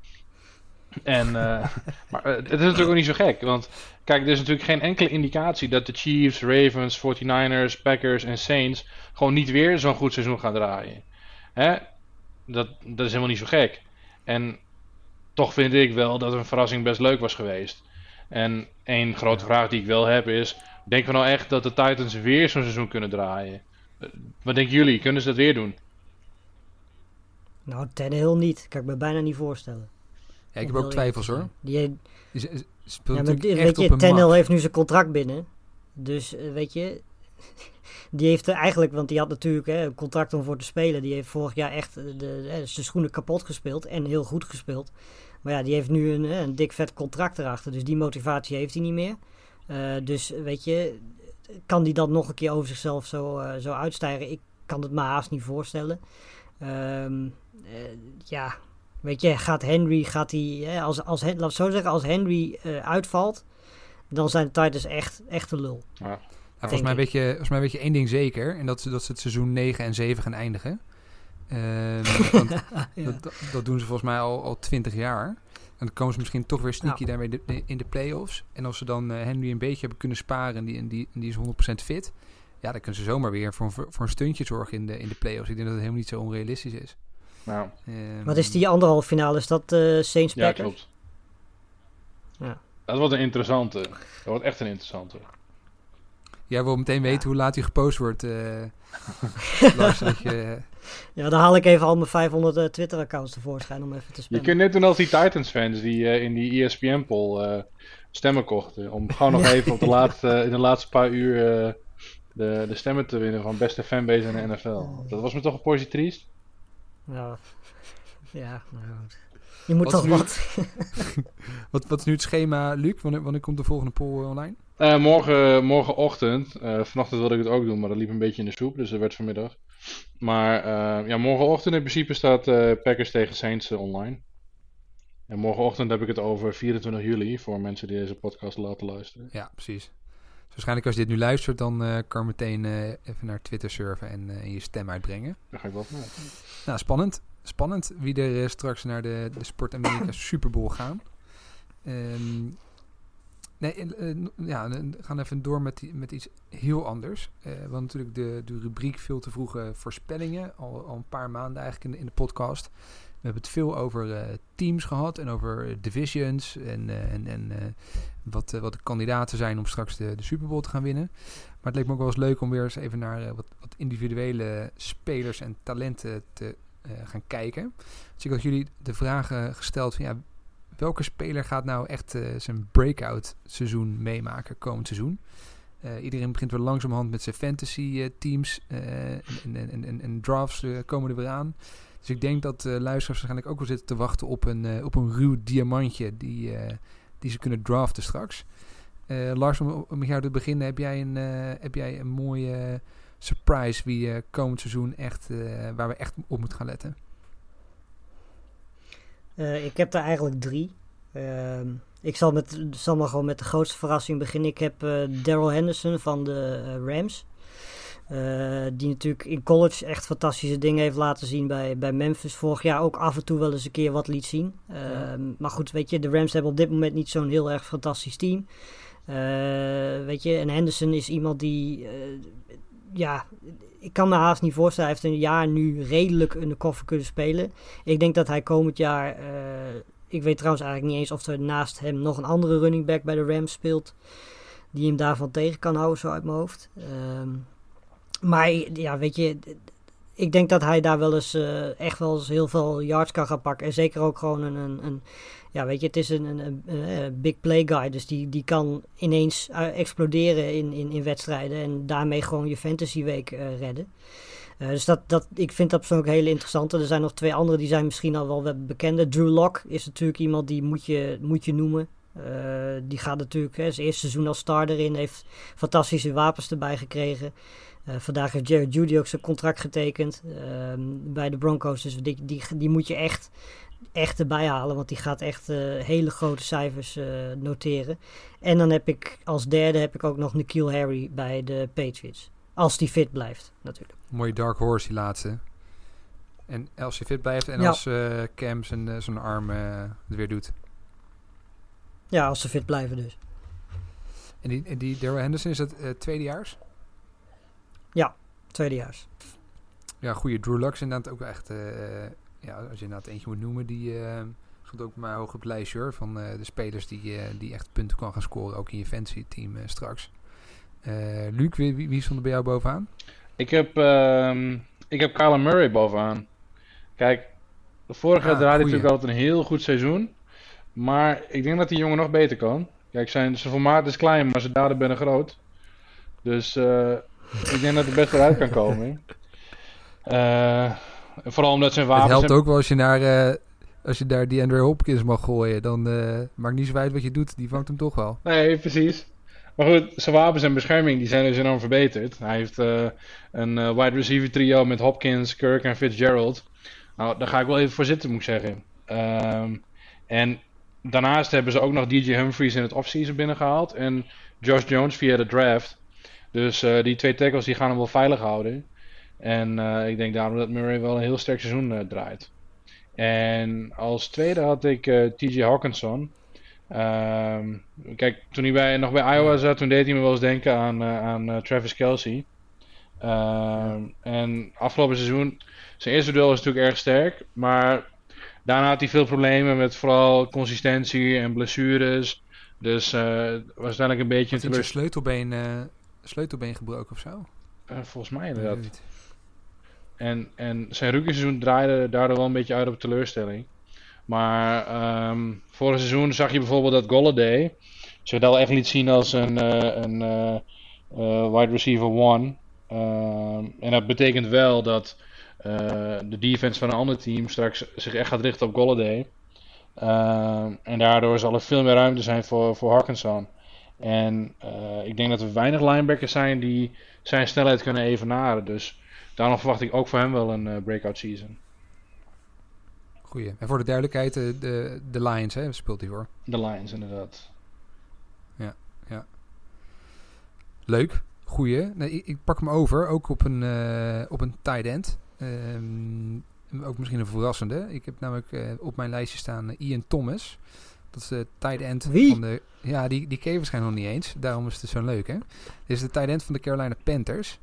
[1.03, 1.31] En,
[2.11, 3.69] maar het is natuurlijk ook niet zo gek, want
[4.03, 8.87] kijk, er is natuurlijk geen enkele indicatie dat de Chiefs, Ravens, 49ers, Packers en Saints
[9.13, 11.03] gewoon niet weer zo'n goed seizoen gaan draaien.
[11.53, 11.75] Hè?
[12.45, 13.81] Dat, dat is helemaal niet zo gek.
[14.23, 14.59] En
[15.33, 17.83] toch vind ik wel dat een verrassing best leuk was geweest.
[18.29, 21.73] En één grote vraag die ik wel heb is: denken we nou echt dat de
[21.73, 23.61] Titans weer zo'n seizoen kunnen draaien?
[23.99, 24.09] Eh,
[24.43, 24.99] Wat denken jullie?
[24.99, 25.75] Kunnen ze dat weer doen?
[27.63, 28.65] Nou, Tannehill niet.
[28.69, 29.89] Kan ik me bijna niet voorstellen.
[30.51, 31.47] Ja, ik heb ook twijfels hoor.
[31.59, 31.97] Die,
[32.31, 32.49] Die
[32.85, 34.35] speelt ja, maar weet je, Tannehill max.
[34.35, 35.45] heeft nu zijn contract binnen.
[35.93, 37.01] Dus eh, weet je,
[38.11, 41.01] die heeft eigenlijk, want die had natuurlijk hè, een contract om voor te spelen.
[41.01, 44.43] Die heeft vorig jaar echt eh, de, hè, zijn schoenen kapot gespeeld en heel goed
[44.43, 44.91] gespeeld.
[45.41, 47.71] Maar ja, die heeft nu een, hè, een dik vet contract erachter.
[47.71, 49.15] Dus die motivatie heeft hij niet meer.
[49.67, 50.97] Eh, dus weet je,
[51.65, 54.31] kan die dat nog een keer over zichzelf zo, eh, zo uitstijgen?
[54.31, 55.99] Ik kan het me haast niet voorstellen.
[56.59, 57.25] Ehm,
[57.65, 57.71] eh,
[58.23, 58.55] ja,
[58.99, 62.03] weet je, gaat Henry, gaat hij, hè, als, als, Hen- laat ik zo zeggen, als
[62.03, 63.45] Henry eh, uitvalt,
[64.09, 65.83] dan zijn de Titans echt, echt een lul.
[65.93, 66.19] Ja,
[66.59, 68.57] volgens, mij weet je, volgens mij weet je één ding zeker.
[68.57, 70.81] En dat, dat ze het seizoen 9 en 7 gaan eindigen.
[71.49, 73.03] Ehm, want Ja.
[73.11, 75.27] dat, dat- doen ze volgens mij al, al 20 jaar.
[75.27, 77.07] En dan komen ze misschien toch weer sneaky Ja.
[77.07, 78.43] daarmee de- de- in de playoffs.
[78.53, 81.07] En als ze dan eh, Henry een beetje hebben kunnen sparen en die, en die,
[81.13, 82.11] en die is 100% fit.
[82.59, 85.07] Ja, dan kunnen ze zomaar weer voor, een- voor een stuntje zorgen in de, in
[85.07, 85.49] de playoffs.
[85.49, 86.95] Ik denk dat het helemaal niet zo onrealistisch is.
[87.43, 89.37] Nou, Ehm, Wat is die anderhalve finale?
[89.37, 90.57] Is dat eh Saints ja, Packers?
[90.67, 90.89] klopt.
[92.39, 92.59] Ja.
[92.85, 93.79] Dat wordt een interessante.
[93.81, 95.17] Dat wordt echt een interessante.
[96.49, 98.61] Jij wil meteen weten hoe laat hij gepost wordt, eh
[99.77, 99.99] Lars.
[99.99, 100.57] dat je,
[101.13, 104.21] Ja, dan haal ik even al mijn 500 eh, Twitter-accounts tevoorschijn om even te Je
[104.21, 104.45] spammen.
[104.45, 107.63] kunt net doen als die Titans-fans die eh, in die ESPN-poll eh,
[108.11, 108.91] stemmen kochten.
[108.91, 111.73] Om gewoon nog even op de laatste, in de laatste paar uur eh,
[112.33, 114.81] de, de stemmen te winnen van beste fanbase in de NFL.
[115.09, 116.27] Dat was me toch een portie triest.
[117.03, 117.37] Ja,
[118.31, 119.17] ja nou goed.
[119.67, 120.55] Je moet Wat toch nu- wat.
[121.71, 123.01] wat, wat is nu het schema, Luc?
[123.01, 124.55] Wanneer, wanneer komt de volgende poll online?
[124.79, 128.41] Eh, morgen, morgenochtend, eh, vanochtend wilde ik het ook doen, maar dat liep een beetje
[128.41, 129.55] in de soep, dus dat werd vanmiddag.
[130.17, 132.43] Maar eh, ja, morgenochtend in principe staat
[132.83, 134.19] Packers tegen Saints online.
[135.27, 139.29] En morgenochtend heb ik het over 24 juli, voor mensen die deze podcast laten luisteren.
[139.31, 139.83] Ja, precies.
[139.83, 142.65] Dus waarschijnlijk als je dit nu luistert, dan kan je meteen
[143.03, 145.37] even naar Twitter surfen en je stem uitbrengen.
[145.49, 146.43] Daar ga ik wel vanuit.
[146.65, 147.21] Nou, spannend.
[147.43, 151.01] Spannend wie er straks naar de, de Sport Amerika Super Bowl gaan.
[151.83, 152.47] Ehm,
[153.59, 157.29] nee, eh, ja, we gaan even door met, met iets heel anders.
[157.41, 161.61] Eh, hadden natuurlijk de, de rubriek veel te vroege voorspellingen, al, al een paar maanden
[161.61, 162.69] eigenlijk in de, in de podcast.
[162.69, 167.75] We hebben het veel over eh, teams gehad en over divisions en, en, en
[168.23, 171.11] wat, wat de kandidaten zijn om straks de, de Super Bowl te gaan winnen.
[171.45, 173.75] Maar het leek me ook wel eens leuk om weer eens even naar wat, wat
[173.77, 176.55] individuele spelers en talenten te
[177.03, 177.73] gaan kijken.
[178.15, 180.17] Dus ik had jullie de vraag eh, gesteld van ja,
[180.79, 185.19] welke speler gaat nou echt eh, zijn breakout seizoen meemaken komend seizoen?
[185.79, 189.21] Eh, iedereen begint weer langzamerhand met zijn fantasy eh, teams en,
[189.55, 191.55] en, en, en, drafts komen er weer aan.
[191.99, 195.11] Dus ik denk dat luisteraars waarschijnlijk ook wel zitten te wachten op een, op een
[195.11, 196.55] ruw diamantje die,
[197.19, 198.45] die ze kunnen draften straks.
[199.33, 201.15] Lars, om, om jou te beginnen, heb jij een,
[201.61, 202.81] heb jij een mooie
[203.17, 205.27] surprise wie komend seizoen echt,
[205.75, 206.95] waar we echt op moeten gaan letten?
[209.39, 210.71] Eh, ik heb er eigenlijk drie.
[211.11, 211.67] Ehm,
[212.01, 214.49] ik zal, met, zal maar gewoon met de grootste verrassing beginnen.
[214.49, 217.25] Ik heb eh Daryl Henderson van de eh, Rams.
[218.73, 222.35] Die natuurlijk in college echt fantastische dingen heeft laten zien bij, bij Memphis.
[222.35, 224.53] Vorig jaar ook af en toe wel eens een keer wat liet zien.
[224.67, 227.65] Ehm, Maar goed, weet je, de Rams hebben op dit moment niet zo'n heel erg
[227.65, 228.45] fantastisch team.
[230.05, 231.87] Weet je, en Henderson is iemand die,
[232.93, 233.25] ja,
[233.79, 234.91] ik kan me haast niet voorstellen.
[234.91, 237.51] Hij heeft een jaar nu redelijk in de koffer kunnen spelen.
[237.83, 239.15] Ik denk dat hij komend jaar.
[239.15, 239.75] eh,
[240.07, 243.03] ik weet trouwens eigenlijk niet eens of er naast hem nog een andere running back
[243.03, 243.93] bij de Rams speelt.
[244.71, 246.69] Die hem daarvan tegen kan houden, zo uit mijn hoofd.
[246.77, 247.29] Ehm,
[248.21, 249.37] maar ja, weet je.
[250.13, 253.27] Ik denk dat hij daar wel eens eh, echt wel eens heel veel yards kan
[253.27, 253.67] gaan pakken.
[253.67, 254.55] En zeker ook gewoon een.
[254.55, 255.01] een, een
[255.51, 257.89] ja, weet je, het is een, een, een, een big play guy.
[257.89, 261.57] Dus die, die kan ineens eh, exploderen in, in, in wedstrijden.
[261.57, 263.87] En daarmee gewoon je fantasy week eh, redden.
[264.57, 266.73] Dus dat, dat, ik vind dat persoonlijk heel interessant.
[266.73, 269.09] Er zijn nog twee andere die zijn misschien al wel wat bekender.
[269.09, 271.87] Drew Lock is natuurlijk iemand die moet je, moet je noemen.
[272.83, 274.95] Die gaat natuurlijk hè, zijn eerste seizoen als starter in.
[274.95, 277.33] Heeft fantastische wapens erbij gekregen.
[277.97, 280.33] Vandaag heeft Jared Judy ook zijn contract getekend uh,
[281.03, 281.81] bij de Broncos.
[281.81, 283.29] Dus die, die, die moet je echt,
[283.91, 284.75] echt erbij halen.
[284.75, 287.05] Want die gaat echt uh, hele grote cijfers uh,
[287.37, 287.99] noteren.
[288.39, 292.31] En dan heb ik als derde heb ik ook nog Nikhil Harry bij de Patriots.
[292.53, 293.93] Als die fit blijft, natuurlijk.
[294.09, 295.37] Mooie dark horse, die laatste.
[296.45, 297.67] En als hij fit blijft en ja.
[297.67, 300.51] als uh, Cam zijn, zijn arm het weer doet.
[302.07, 303.17] Ja, als ze fit blijven dus.
[304.41, 306.57] En die, die Daryl Henderson, is dat tweedejaars?
[307.91, 308.15] Ja,
[308.51, 309.07] tweedejaars.
[309.99, 311.51] Ja, goede Drew Lux inderdaad ook echt...
[312.39, 314.21] Ja, als je inderdaad eentje moet noemen, die uh,
[314.61, 317.69] gaat ook maar hoog op het lijstje hoor, van uh, de spelers die, die echt
[317.73, 320.11] punten kan gaan scoren, ook in je fantasy team straks.
[321.31, 322.87] Luc, wie, wie, wie stond er bij jou bovenaan?
[323.35, 324.51] Ik heb, uh,
[324.87, 326.27] ik heb Kyler Murray bovenaan.
[326.95, 327.27] Kijk,
[327.85, 330.13] de vorige ja, draaide natuurlijk altijd een heel goed seizoen.
[330.73, 332.67] Maar ik denk dat die jongen nog beter kan.
[332.91, 335.37] Kijk, zijn, zijn formaat is klein, maar zijn daden binnen groot.
[336.21, 336.91] Dus uh,
[337.31, 339.03] ik denk dat hij best wel uit kan komen.
[340.11, 340.71] Uh,
[341.23, 342.11] vooral omdat zijn wapens...
[342.11, 343.35] Het helpt ook wel als je, naar, uh,
[343.83, 345.61] als je daar die Andrew Hopkins mag gooien.
[345.61, 347.37] Dan uh, maakt niet zo uit wat je doet.
[347.37, 348.19] Die vangt hem toch wel.
[348.23, 349.07] Nee, precies.
[349.55, 352.19] Maar goed, zijn wapens en bescherming die zijn dus enorm verbeterd.
[352.19, 352.57] Hij heeft
[353.31, 356.43] een wide receiver trio met Hopkins, Kirk en Fitzgerald.
[356.97, 358.63] Nou, daar ga ik wel even voor zitten, moet ik zeggen.
[358.91, 359.63] Um,
[360.07, 360.39] en
[360.81, 363.73] daarnaast hebben ze ook nog DJ Humphries in het offseason binnengehaald.
[363.73, 364.05] En
[364.39, 365.77] Josh Jones via de draft.
[366.31, 368.65] Dus uh, die twee tackles die gaan hem wel veilig houden.
[369.19, 372.29] En uh, ik denk daarom dat Murray wel een heel sterk seizoen uh, draait.
[372.95, 374.81] En als tweede had ik
[375.17, 376.11] TJ Hawkinson.
[376.71, 377.63] Um,
[377.95, 380.55] kijk, toen hij bij, nog bij Iowa zat, toen deed hij me wel eens denken
[380.55, 382.25] aan, aan Travis Kelsey.
[383.03, 385.41] Um, en afgelopen seizoen,
[385.77, 387.23] zijn eerste duel was natuurlijk erg sterk.
[387.33, 387.87] Maar
[388.43, 392.23] daarna had hij veel problemen met vooral consistentie en blessures.
[392.57, 393.01] Dus uh,
[393.55, 394.63] was uiteindelijk een beetje een teleur...
[394.63, 395.61] sleutelbeen, uh,
[396.03, 397.25] sleutelbeen gebroken of zo?
[397.81, 398.81] Volgens mij inderdaad.
[399.99, 403.45] En, en zijn rookie-seizoen draaide daardoor wel een beetje uit op teleurstelling.
[404.05, 407.53] Maar um, vorig seizoen zag je bijvoorbeeld dat Golladay
[408.03, 409.37] zich wel echt liet zien als een,
[409.83, 409.99] een
[411.31, 412.33] wide receiver one.
[412.67, 414.97] Ehm, en dat betekent wel dat
[416.03, 419.05] de defense van een ander team straks zich echt gaat richten op Golladay.
[419.83, 422.85] Uh, en daardoor zal er veel meer ruimte zijn voor, voor.
[423.79, 424.35] En
[424.83, 428.45] ik denk dat er weinig linebackers zijn die zijn snelheid kunnen evenaren.
[428.45, 428.78] Dus
[429.19, 431.37] daarom verwacht ik ook voor hem wel een uh, breakout season.
[433.01, 433.33] Goeie.
[433.37, 436.07] En voor de duidelijkheid, de, de, de Lions hè, speelt hij voor.
[436.23, 437.29] De Lions, inderdaad.
[438.35, 438.55] Ja,
[438.87, 439.05] ja.
[440.65, 441.01] Leuk.
[441.23, 441.71] Goeie.
[441.75, 444.97] Nee, ik, ik pak hem over, ook op een, uh, op een tight end.
[445.21, 446.23] Um,
[446.63, 447.67] ook misschien een verrassende.
[447.69, 450.37] Ik heb namelijk uh, op mijn lijstje staan Ian Thomas.
[450.89, 452.11] Dat is de tight end Wie?
[452.11, 452.41] van de...
[452.61, 454.13] Ja, die, die ken je waarschijnlijk nog niet eens.
[454.17, 455.17] Daarom is het zo leuk, hè?
[455.65, 457.39] Dit is de tight end van de Carolina Panthers.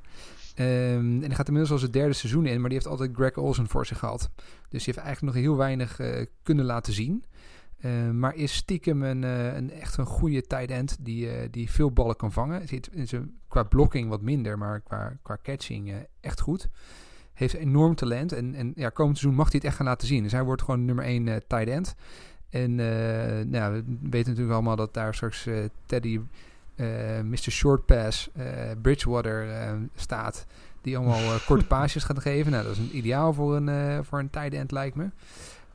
[0.58, 3.36] Um, en die gaat inmiddels al zijn derde seizoen in, maar die heeft altijd Greg
[3.36, 4.30] Olsen voor zich gehad.
[4.68, 7.24] Dus die heeft eigenlijk nog heel weinig uh, kunnen laten zien.
[7.80, 11.70] Uh, maar is stiekem een, uh, een echt een goede tight end die, uh, die
[11.70, 12.68] veel ballen kan vangen.
[12.68, 16.68] Zit in zijn, qua blocking wat minder, maar qua, qua catching echt goed.
[17.32, 18.32] Heeft enorm talent.
[18.32, 20.22] En, en ja, komend seizoen mag hij het echt gaan laten zien.
[20.22, 21.94] Dus hij wordt gewoon nummer 1 uh, tight end.
[22.48, 22.74] En
[23.50, 25.48] nou, we weten natuurlijk allemaal dat daar straks
[25.86, 26.20] Teddy,
[27.22, 27.50] Mr.
[27.50, 28.30] Short Pass,
[28.82, 29.46] Bridgewater
[29.94, 30.46] staat.
[30.80, 32.52] Die allemaal korte paasjes gaat geven.
[32.52, 35.10] Nou, dat is een ideaal voor een, voor een tight end lijkt me.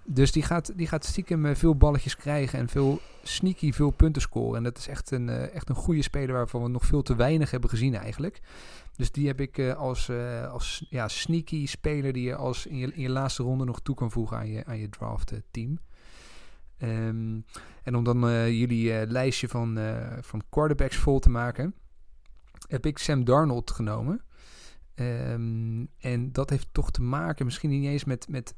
[0.03, 4.57] Dus die gaat, die gaat stiekem veel balletjes krijgen en veel sneaky veel punten scoren.
[4.57, 7.51] En dat is echt een, echt een goede speler waarvan we nog veel te weinig
[7.51, 8.41] hebben gezien eigenlijk.
[8.95, 10.11] Dus die heb ik als,
[10.51, 13.95] als ja, sneaky speler die je als in je, in je laatste ronde nog toe
[13.95, 15.79] kan voegen aan je, aan je draft team.
[16.83, 17.45] Um,
[17.83, 18.19] en om dan
[18.55, 19.79] jullie lijstje van,
[20.21, 21.75] van quarterbacks vol te maken,
[22.67, 24.21] heb ik Sam Darnold genomen.
[24.95, 28.55] Um, en dat heeft toch te maken, misschien niet eens met, met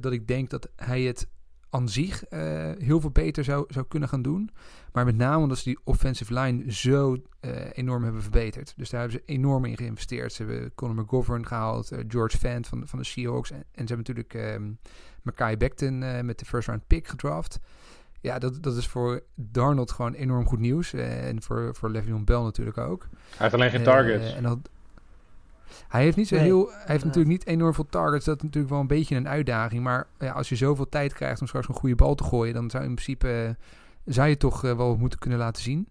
[0.00, 1.28] dat ik denk dat hij het
[1.70, 4.50] aan zich eh, heel veel beter zou, zou kunnen gaan doen.
[4.92, 8.72] Maar met name omdat ze die offensive line zo eh, enorm hebben verbeterd.
[8.76, 10.32] Dus daar hebben ze enorm in geïnvesteerd.
[10.32, 13.50] Ze hebben Conor McGovern gehaald, eh, George Fant van, van de Seahawks.
[13.50, 14.72] En, en ze hebben natuurlijk ehm
[15.22, 17.58] Mackay Becton eh, met de first round pick gedraft.
[18.20, 20.92] Ja, dat, dat is voor Darnold gewoon enorm goed nieuws.
[20.92, 23.06] Eh, en voor, voor Le'Veon Bell natuurlijk ook.
[23.10, 24.34] Hij heeft alleen geen Eh, targets.
[24.34, 24.58] en dat,
[25.88, 26.68] hij heeft niet zo Nee, heel.
[26.70, 28.24] Hij heeft natuurlijk niet enorm veel targets.
[28.24, 29.82] Dat is natuurlijk wel een beetje een uitdaging.
[29.82, 32.70] Maar ja, als je zoveel tijd krijgt om straks een goede bal te gooien, dan
[32.70, 33.56] zou in principe
[34.04, 35.88] zou je toch wel wat moeten kunnen laten zien.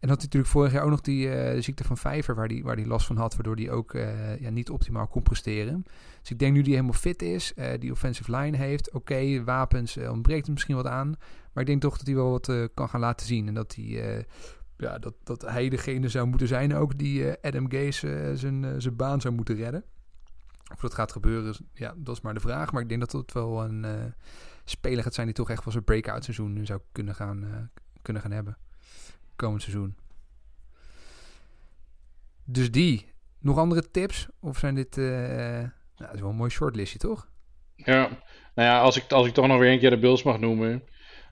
[0.00, 2.62] En had hij natuurlijk vorig jaar ook nog die eh, ziekte van Vijver, waar hij
[2.62, 5.84] waar die last van had, waardoor hij ook eh, ja, niet optimaal kon presteren.
[6.20, 9.96] Dus ik denk nu die helemaal fit is, eh, die offensive line heeft, oké, wapens
[9.96, 11.08] ontbreekt er misschien wat aan,
[11.52, 14.18] maar ik denk toch dat hij wel wat kan gaan laten zien en dat eh,
[14.76, 19.20] ja, dat, dat hij degene zou moeten zijn ook die Adam Gase zijn, zijn baan
[19.20, 19.84] zou moeten redden.
[20.74, 22.72] Of dat gaat gebeuren, ja, dat is maar de vraag.
[22.72, 24.14] Maar ik denk dat dat wel een
[24.64, 27.70] speler gaat zijn die toch echt wel zijn breakout seizoen zou kunnen gaan,
[28.02, 28.56] kunnen gaan hebben.
[29.40, 29.96] Komend seizoen.
[32.44, 33.08] Dus die.
[33.38, 34.28] Nog andere tips?
[34.40, 34.98] Of zijn dit...
[34.98, 37.28] eh nou, dat is wel een mooi shortlistje, toch?
[37.76, 38.00] Ja,
[38.54, 40.82] nou ja, als ik, als ik toch nog weer een keer de Bills mag noemen.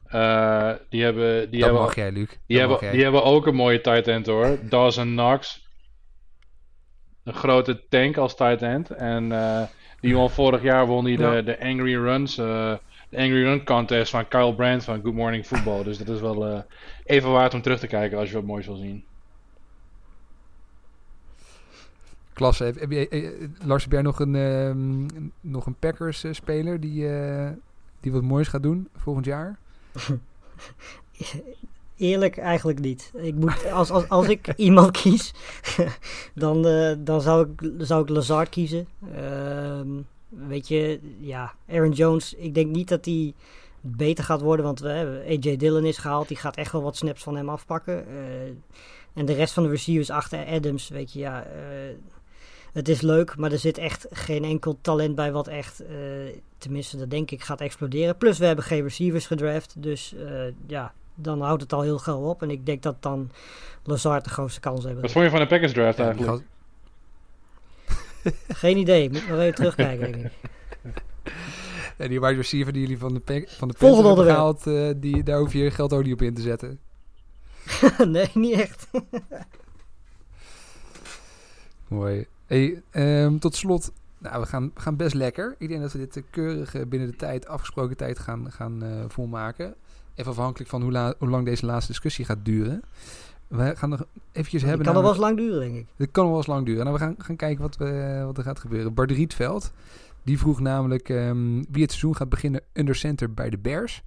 [0.05, 2.29] eh, die hebben, die dat hebben, mag jij, Luc.
[2.47, 2.91] Die, hebben, jij.
[2.91, 4.59] die hebben ook een mooie tight end hoor.
[4.69, 5.67] Dawson Knox.
[7.25, 8.91] Een grote tank als tight end.
[8.91, 9.63] En eh,
[10.01, 11.31] die won vorig jaar won hij Ja.
[11.35, 12.39] de, de Angry Runs.
[13.11, 15.83] Eh, de Angry Run contest van Kyle Brandt van Good Morning Football.
[15.83, 16.61] Dus dat is wel eh,
[17.05, 19.05] even waard om terug te kijken als je wat moois wil zien.
[22.39, 22.65] Klasse.
[22.65, 23.31] Heb, heb jij, eh,
[23.65, 27.51] Lars, heb jij nog een, ehm, nog een Packers-speler die, eh,
[28.01, 29.59] die wat moois gaat doen volgend jaar?
[31.97, 33.13] Eerlijk eigenlijk niet.
[33.15, 35.35] Ik moet, als, als, als ik iemand kies,
[36.35, 38.89] dan, eh, dan zou, ik, zou ik Lazard kiezen.
[39.15, 39.89] Ehm,
[40.29, 43.35] weet je, ja, Aaron Jones, ik denk niet dat hij
[43.81, 46.29] beter gaat worden, want we hebben AJ Dillon is gehaald.
[46.29, 48.07] Die gaat echt wel wat snaps van hem afpakken.
[48.09, 48.17] Eh,
[49.15, 51.95] en de rest van de receivers achter Adams, weet je, ja, eh,
[52.73, 55.97] het is leuk, maar er zit echt geen enkel talent bij wat echt, eh,
[56.59, 58.17] tenminste dat denk ik, gaat exploderen.
[58.17, 62.21] Plus we hebben geen receivers gedraft, dus eh, ja, dan houdt het al heel gauw
[62.21, 62.43] op.
[62.43, 63.31] En ik denk dat dan
[63.85, 65.03] Lazard de grootste kans hebben.
[65.03, 66.43] Wat vond je van de Packers draft eigenlijk?
[68.49, 70.33] Geen idee, moet nog even terugkijken denk ik.
[71.99, 75.23] Ja, die wide receiver die jullie van de, van de Volgende hebben gehaald, eh, die,
[75.23, 76.79] daar hoef je geld ook niet op in te zetten.
[78.15, 78.87] nee, niet echt.
[81.89, 82.27] Mooi.
[82.47, 85.55] Hey, ehm, tot slot, nou, we gaan, we gaan best lekker.
[85.59, 88.91] Ik denk dat we dit eh, keurig binnen de tijd, afgesproken tijd gaan, gaan eh,
[89.09, 89.75] volmaken.
[90.15, 92.83] Even afhankelijk van hoe, la- hoe lang deze laatste discussie gaat duren.
[93.49, 94.87] We gaan nog eventjes Het hebben...
[94.87, 95.87] kan nog wel eens lang duren, denk ik.
[95.97, 96.85] Dit kan nog wel eens lang duren.
[96.85, 98.95] Nou, we gaan, gaan kijken wat, we, wat er gaat gebeuren.
[98.95, 99.73] Bart Rietveld,
[100.23, 104.03] die vroeg namelijk ehm, wie het seizoen gaat beginnen under center bij de Bears.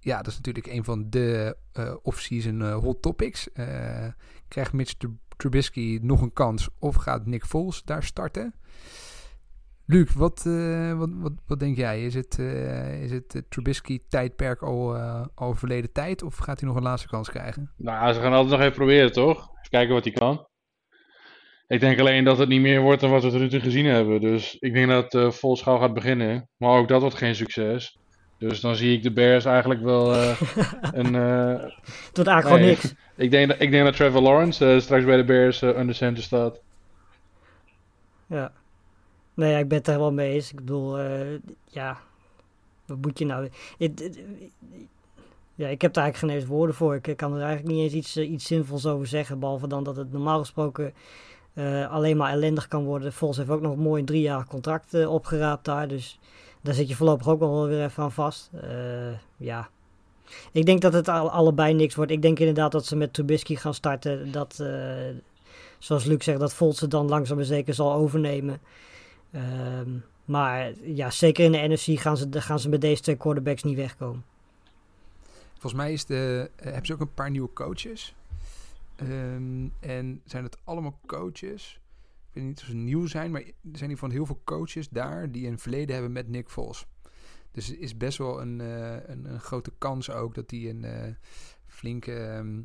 [0.00, 3.52] Ja, dat is natuurlijk een van de eh off-season eh, hot topics.
[3.52, 3.66] Eh,
[4.48, 5.06] krijgt Mitch Tr-
[5.36, 8.54] Trubisky nog een kans of gaat Nick Foles daar starten?
[9.86, 12.04] Luc, wat, eh, wat, wat, wat denk jij?
[12.04, 16.76] Is het, eh, is het Trubisky-tijdperk al, eh, al verleden tijd of gaat hij nog
[16.76, 17.70] een laatste kans krijgen?
[17.76, 19.36] Nou, ze gaan altijd nog even proberen, toch?
[19.38, 20.46] Even kijken wat hij kan.
[21.66, 23.84] Ik denk alleen dat het niet meer wordt dan wat we tot nu toe gezien
[23.86, 24.20] hebben.
[24.20, 26.48] Dus ik denk dat eh vol schouw gaat beginnen.
[26.56, 27.98] Maar ook dat wordt geen succes.
[28.38, 30.40] Dus dan zie ik de Bears eigenlijk wel eh,
[31.00, 31.14] een...
[31.14, 32.94] eh, Het wordt eigenlijk gewoon nee, niks.
[33.16, 36.60] ik, denk dat, ik denk dat Trevor Lawrence straks bij de Bears under center staat.
[38.26, 38.52] Ja.
[39.34, 40.50] Nee, ja, ik ben het er helemaal mee eens.
[40.50, 41.98] Ik bedoel, eh, ja,
[42.86, 43.48] wat moet je nou...
[45.56, 46.94] Ja, ik heb daar eigenlijk geen eens woorden voor.
[46.94, 49.38] Ik kan er eigenlijk niet eens iets, eh, iets zinvols over zeggen.
[49.38, 50.94] Behalve dan dat het normaal gesproken
[51.52, 53.12] eh, alleen maar ellendig kan worden.
[53.12, 55.88] Vols heeft ook nog een mooi drie jaar contract eh, opgeraapt daar.
[55.88, 56.18] Dus
[56.60, 58.50] daar zit je voorlopig ook wel weer even aan vast.
[59.36, 59.68] Ja.
[60.52, 62.10] Ik denk dat het al- allebei niks wordt.
[62.10, 64.32] Ik denk inderdaad dat ze met Trubisky gaan starten.
[64.32, 64.64] Dat,
[65.78, 68.60] zoals Luc zegt, dat Vols het dan langzaam maar zeker zal overnemen.
[69.34, 69.90] Ehm,
[70.24, 73.76] maar ja, zeker in de NFC gaan ze, gaan ze met deze twee quarterbacks niet
[73.76, 74.24] wegkomen.
[75.52, 78.14] Volgens mij is de, eh, hebben ze ook een paar nieuwe coaches.
[78.96, 81.80] Ehm, en zijn het allemaal coaches?
[82.28, 84.40] Ik weet niet of ze nieuw zijn, maar er zijn in ieder geval heel veel
[84.44, 86.86] coaches daar die een verleden hebben met Nick Foles.
[87.50, 91.12] Dus is best wel een, eh, een, een grote kans ook dat die een eh,
[91.66, 92.60] flinke ehm,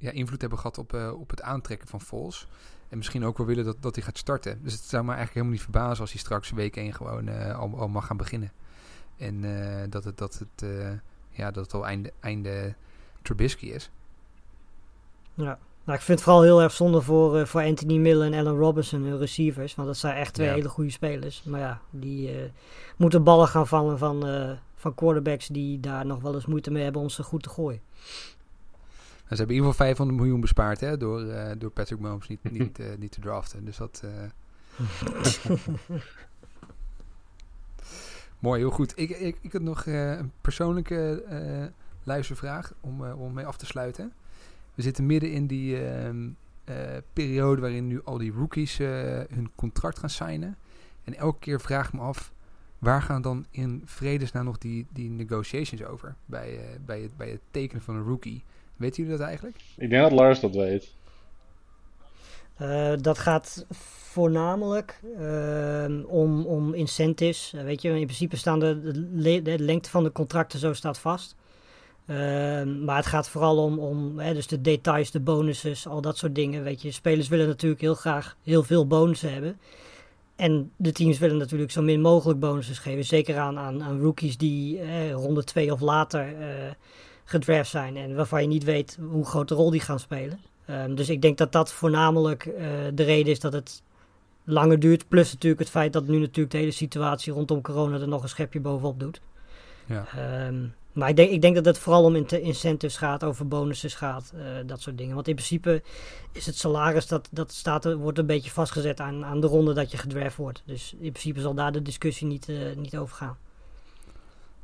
[0.00, 2.46] ja, invloed hebben gehad op, eh, op het aantrekken van Foles.
[2.88, 4.60] En misschien ook wel willen dat, dat hij gaat starten.
[4.62, 7.58] Dus het zou me eigenlijk helemaal niet verbazen als hij straks week 1 gewoon eh,
[7.58, 8.52] al, al mag gaan beginnen.
[9.16, 10.68] En eh, dat het, dat het
[11.30, 12.74] ja, dat het al einde, einde
[13.22, 13.90] Trubisky is.
[15.34, 15.58] Ja.
[15.84, 19.02] Nou, ik vind het vooral heel erg zonde voor, voor Anthony Miller en Allen Robinson,
[19.02, 19.74] hun receivers.
[19.74, 20.54] Want dat zijn echt twee Ja.
[20.54, 21.42] hele goede spelers.
[21.42, 22.50] Maar ja, die
[22.96, 24.26] moeten ballen gaan vangen van,
[24.74, 27.80] van quarterbacks die daar nog wel eens moeite mee hebben om ze goed te gooien.
[29.36, 32.50] Ze hebben in ieder geval 500 miljoen bespaard hè, door, uh, door Patrick Mahomes niet,
[32.58, 33.64] niet, uh, niet te draften.
[33.64, 34.02] Dus dat...
[34.04, 34.10] Uh...
[38.38, 38.92] Mooi, heel goed.
[38.96, 41.72] Ik, ik, ik had nog een persoonlijke
[42.02, 44.12] luistervraag om, om mee af te sluiten.
[44.74, 46.28] We zitten midden in die ehm,
[47.12, 50.56] periode waarin nu al die rookies hun contract gaan signen.
[51.04, 52.32] En elke keer vraag ik me af,
[52.78, 56.14] waar gaan dan in vredesnaam nog die, die negotiations over?
[56.26, 58.44] Bij, uh, bij, het, bij het tekenen van een rookie.
[58.80, 59.56] Weten jullie dat eigenlijk?
[59.76, 60.94] Ik denk dat Lars dat weet.
[62.60, 67.52] Uh, dat gaat voornamelijk uh, om, om incentives.
[67.54, 68.80] Uh, weet je, in principe staan de,
[69.14, 71.36] de, de, lengte van de contracten zo staat vast.
[72.06, 76.16] Ehm, maar het gaat vooral om, om hè, dus de details, de bonuses, al dat
[76.16, 76.62] soort dingen.
[76.62, 79.60] Weet je, spelers willen natuurlijk heel graag heel veel bonussen hebben.
[80.36, 83.04] En de teams willen natuurlijk zo min mogelijk bonussen geven.
[83.04, 86.70] Zeker aan, aan, aan rookies die eh, ronde twee of later eh,
[87.30, 87.96] gedraft zijn.
[87.96, 90.40] En waarvan je niet weet hoe groot de rol die gaan spelen.
[90.70, 92.54] Um, dus ik denk dat dat voornamelijk uh,
[92.94, 93.82] de reden is dat het
[94.44, 95.08] langer duurt.
[95.08, 98.28] Plus natuurlijk het feit dat nu natuurlijk de hele situatie rondom corona er nog een
[98.28, 99.20] schepje bovenop doet.
[99.86, 100.06] Ja.
[100.46, 104.32] Um, maar ik denk, ik denk dat het vooral om incentives gaat, over bonussen gaat,
[104.34, 105.14] uh, dat soort dingen.
[105.14, 105.82] Want in principe
[106.32, 109.90] is het salaris, dat, dat staat, wordt een beetje vastgezet aan, aan de ronde dat
[109.90, 110.62] je gedraft wordt.
[110.66, 113.36] Dus in principe zal daar de discussie niet, uh, niet over gaan.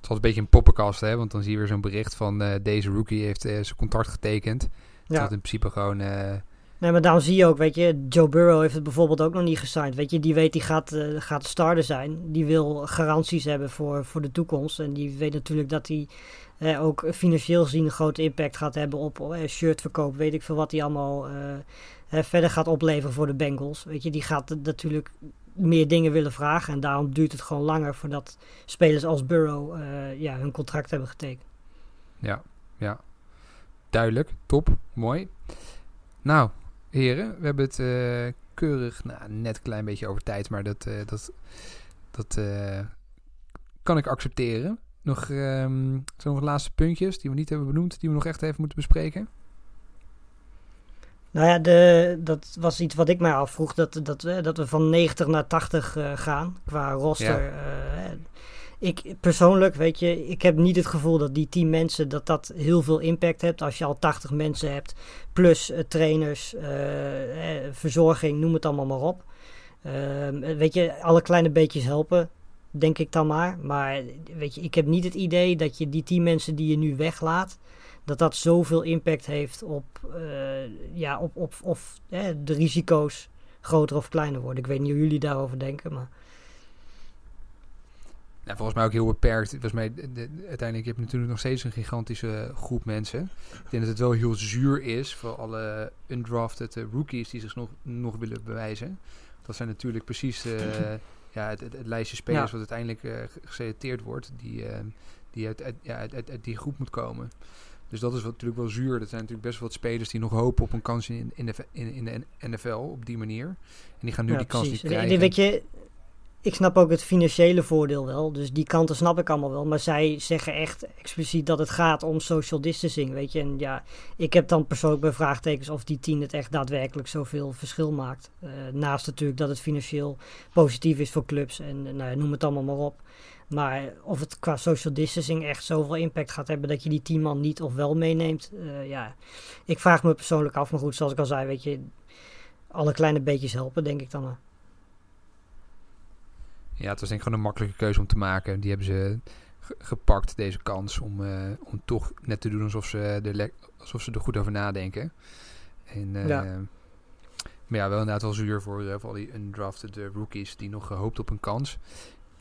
[0.08, 1.16] Was een beetje een poppenkast, hè?
[1.16, 4.60] Want dan zie je weer zo'n bericht van uh, deze rookie heeft zijn contract getekend.
[5.06, 5.22] Dat ja.
[5.22, 6.00] in principe gewoon
[6.78, 9.42] Nee, maar daarom zie je ook, weet je, Joe Burrow heeft het bijvoorbeeld ook nog
[9.42, 9.94] niet gesigned.
[9.94, 12.32] Weet je, die weet die gaat, uh, gaat starter zijn.
[12.32, 14.80] Die wil garanties hebben voor, voor de toekomst.
[14.80, 16.08] En die weet natuurlijk dat hij
[16.58, 20.16] eh, ook financieel gezien een grote impact gaat hebben op uh, shirtverkoop.
[20.16, 21.34] Weet ik veel wat hij allemaal uh,
[22.22, 23.84] verder gaat opleveren voor de Bengals.
[23.84, 25.10] Weet je, die gaat natuurlijk
[25.56, 26.72] meer dingen willen vragen.
[26.74, 29.76] En daarom duurt het gewoon langer voordat spelers als Burrow
[30.18, 31.44] ja, hun contract hebben getekend.
[32.18, 32.42] Ja,
[32.76, 33.00] ja.
[33.90, 35.28] Duidelijk, top, mooi.
[36.22, 36.50] Nou,
[36.90, 37.38] heren.
[37.38, 40.94] We hebben het uh, keurig, nou, net een klein beetje over tijd, maar dat, uh,
[41.06, 41.32] dat,
[42.10, 42.40] dat
[43.82, 44.78] kan ik accepteren.
[45.02, 48.76] Nog, um, laatste puntjes die we niet hebben benoemd, die we nog echt even moeten
[48.76, 49.28] bespreken?
[51.36, 54.90] Nou ja, de, dat was iets wat ik mij afvroeg, dat, dat, dat we van
[54.90, 57.42] 90 naar 80 gaan qua roster.
[57.42, 57.52] Ja
[58.78, 62.52] ik persoonlijk, weet je, ik heb niet het gevoel dat die 10 mensen, dat dat
[62.56, 63.62] heel veel impact heeft.
[63.62, 64.94] Als je al 80 mensen hebt,
[65.32, 66.54] plus uh, trainers,
[67.70, 69.24] verzorging, noem het allemaal maar op.
[69.86, 72.30] Uh, weet je, alle kleine beetjes helpen,
[72.70, 73.58] denk ik dan maar.
[73.62, 74.02] Maar
[74.36, 76.96] weet je, ik heb niet het idee dat je die 10 mensen die je nu
[76.96, 77.58] weglaat,
[78.06, 79.84] dat dat zoveel impact heeft op,
[80.92, 83.28] ja, op, op of de risico's
[83.60, 84.62] groter of kleiner worden.
[84.62, 86.08] Ik weet niet hoe jullie daarover denken, maar...
[88.46, 89.50] Nou, volgens mij ook heel beperkt.
[89.50, 93.30] Volgens mij, de, uiteindelijk heb je natuurlijk nog steeds een gigantische groep mensen.
[93.52, 97.54] Ik denk dat het wel heel zuur is voor alle undrafted uh, rookies die zich
[97.54, 98.98] nog, nog willen bewijzen.
[99.42, 100.60] Dat zijn natuurlijk precies uh,
[101.36, 102.58] ja, het, het, het, lijstje spelers ja.
[102.58, 104.32] wat uiteindelijk uh, geselecteerd wordt.
[104.36, 104.64] Die,
[105.30, 107.30] die uit, uit, ja, uit, uit, die groep moet komen.
[107.88, 108.98] Dus dat is wat, natuurlijk wel zuur.
[108.98, 111.46] Dat zijn natuurlijk best wel wat spelers die nog hopen op een kans in, in,
[111.46, 113.46] de, in, in de NFL op die manier.
[113.46, 113.56] En
[114.00, 115.18] die gaan nu ja, die kans niet krijgen.
[115.18, 115.62] Weet je,
[116.46, 118.32] ik snap ook het financiële voordeel wel.
[118.32, 119.64] Dus die kanten snap ik allemaal wel.
[119.64, 123.12] Maar zij zeggen echt expliciet dat het gaat om social distancing.
[123.12, 123.82] Weet je, en ja,
[124.16, 128.30] ik heb dan persoonlijk bij vraagtekens of die tien het echt daadwerkelijk zoveel verschil maakt.
[128.44, 130.16] Uh, naast natuurlijk dat het financieel
[130.52, 133.02] positief is voor clubs en nou, noem het allemaal maar op.
[133.46, 137.22] Maar of het qua social distancing echt zoveel impact gaat hebben dat je die tien
[137.22, 138.50] man niet of wel meeneemt.
[138.52, 139.14] Uh, ja,
[139.64, 140.70] ik vraag me persoonlijk af.
[140.70, 141.80] Maar goed, zoals ik al zei, weet je,
[142.68, 144.36] alle kleine beetjes helpen, denk ik dan.
[146.74, 148.60] Ja, het was denk ik gewoon een makkelijke keuze om te maken.
[148.60, 149.18] Die hebben ze
[149.78, 154.12] gepakt, deze kans, om, uh, om toch net te doen alsof ze, er alsof ze
[154.12, 155.12] er goed over nadenken.
[155.84, 156.42] En, uh, ja.
[157.66, 161.18] Maar ja, wel inderdaad wel zuur voor, voor al die undrafted rookies die nog hoopt
[161.18, 161.78] op een kans.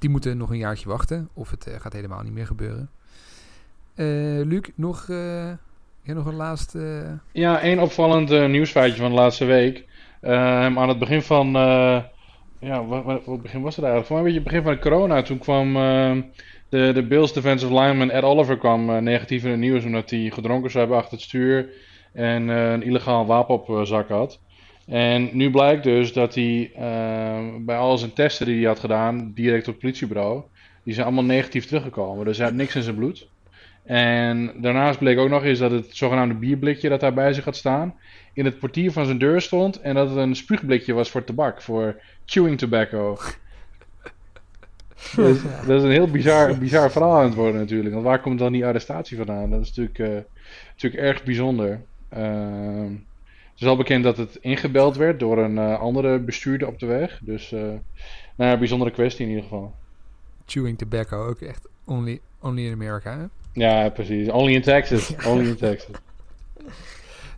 [0.06, 2.90] Die moeten nog een jaartje wachten, of het gaat helemaal niet meer gebeuren.
[4.48, 7.04] Luc, nog, ja, nog een laatste...
[7.32, 9.86] Ja, één opvallend nieuwsfeitje van de laatste week.
[10.22, 11.52] Ehm, aan het begin van
[12.60, 14.06] ja, wat, begin was het eigenlijk?
[14.06, 15.22] Voor een beetje het begin van de corona.
[15.22, 16.12] Toen kwam uh,
[16.70, 20.72] de, de Bills defensive lineman Ed Oliver kwam, negatief in het nieuws omdat hij gedronken
[20.72, 21.70] zou hebben achter het stuur
[22.14, 24.40] en een illegaal wapen op zak had.
[24.86, 29.32] En nu blijkt dus dat hij ehm, bij al zijn testen die hij had gedaan,
[29.34, 30.44] direct op het politiebureau,
[30.84, 32.26] die zijn allemaal negatief teruggekomen.
[32.26, 33.28] Dus hij had niks in zijn bloed.
[33.84, 37.56] En daarnaast bleek ook nog eens dat het zogenaamde bierblikje dat hij bij zich had
[37.56, 37.96] staan,
[38.34, 41.62] in het portier van zijn deur stond en dat het een spuugblikje was voor tabak,
[41.62, 43.18] voor chewing tobacco.
[45.16, 47.94] dat, is, dat is een heel bizar, bizar verhaal aan het worden natuurlijk.
[47.94, 49.50] Want waar komt dan die arrestatie vandaan?
[49.50, 50.24] Dat is natuurlijk, uh,
[50.72, 51.82] natuurlijk erg bijzonder.
[52.18, 52.86] Uh,
[53.56, 56.86] het is al bekend dat het ingebeld werd door een uh, andere bestuurder op de
[56.86, 57.20] weg.
[57.24, 57.62] Dus, uh,
[58.36, 59.76] nou ja, bijzondere kwestie in ieder geval.
[60.46, 63.26] Chewing tobacco, ook echt only, only in Amerika, hè?
[63.54, 64.30] Ja, precies.
[64.30, 65.16] Only in Texas.
[65.28, 65.96] Only in Texas.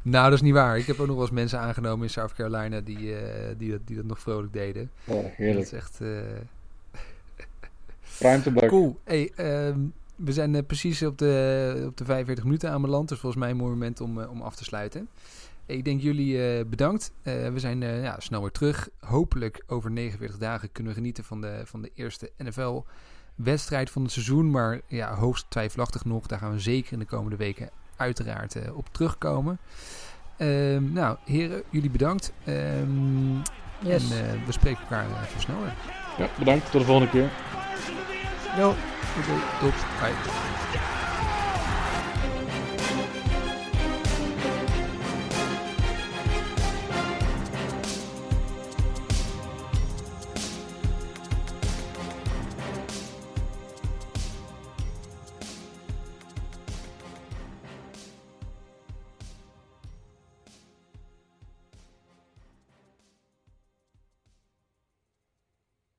[0.01, 0.77] Nou, dat is niet waar.
[0.77, 3.19] Ik heb ook nog wel eens mensen aangenomen in South Carolina die, uh,
[3.57, 4.91] die, dat, die dat nog vrolijk deden.
[5.05, 5.57] Oh, heerlijk.
[5.57, 5.99] Dat is echt...
[6.01, 6.19] Uh...
[8.19, 8.69] Ruimtebak.
[8.69, 8.99] Cool.
[9.03, 13.09] Hey, um, we zijn uh, precies op de, op de 45 minuten aanbeland.
[13.09, 15.09] Dus volgens mij een mooi moment om, om af te sluiten.
[15.67, 17.11] Ik denk jullie bedankt.
[17.23, 18.89] we zijn ja, snel weer terug.
[18.99, 22.83] Hopelijk over 49 dagen kunnen we genieten van de, van de eerste NFL
[23.35, 24.51] wedstrijd van het seizoen.
[24.51, 26.27] Maar ja, hoogst twijfelachtig nog.
[26.27, 29.59] Daar gaan we zeker in de komende weken uiteraard uh, op terugkomen.
[30.37, 32.33] Um, nou, heren, jullie bedankt.
[32.47, 33.41] Um,
[33.79, 34.11] yes.
[34.11, 35.73] En uh, we spreken elkaar uh, even sneller.
[36.17, 36.71] Ja, bedankt.
[36.71, 37.29] Tot de volgende keer.
[38.57, 38.69] Jo.
[38.69, 38.77] Oké,
[39.19, 39.73] okay, tot.
[40.01, 40.76] Bye.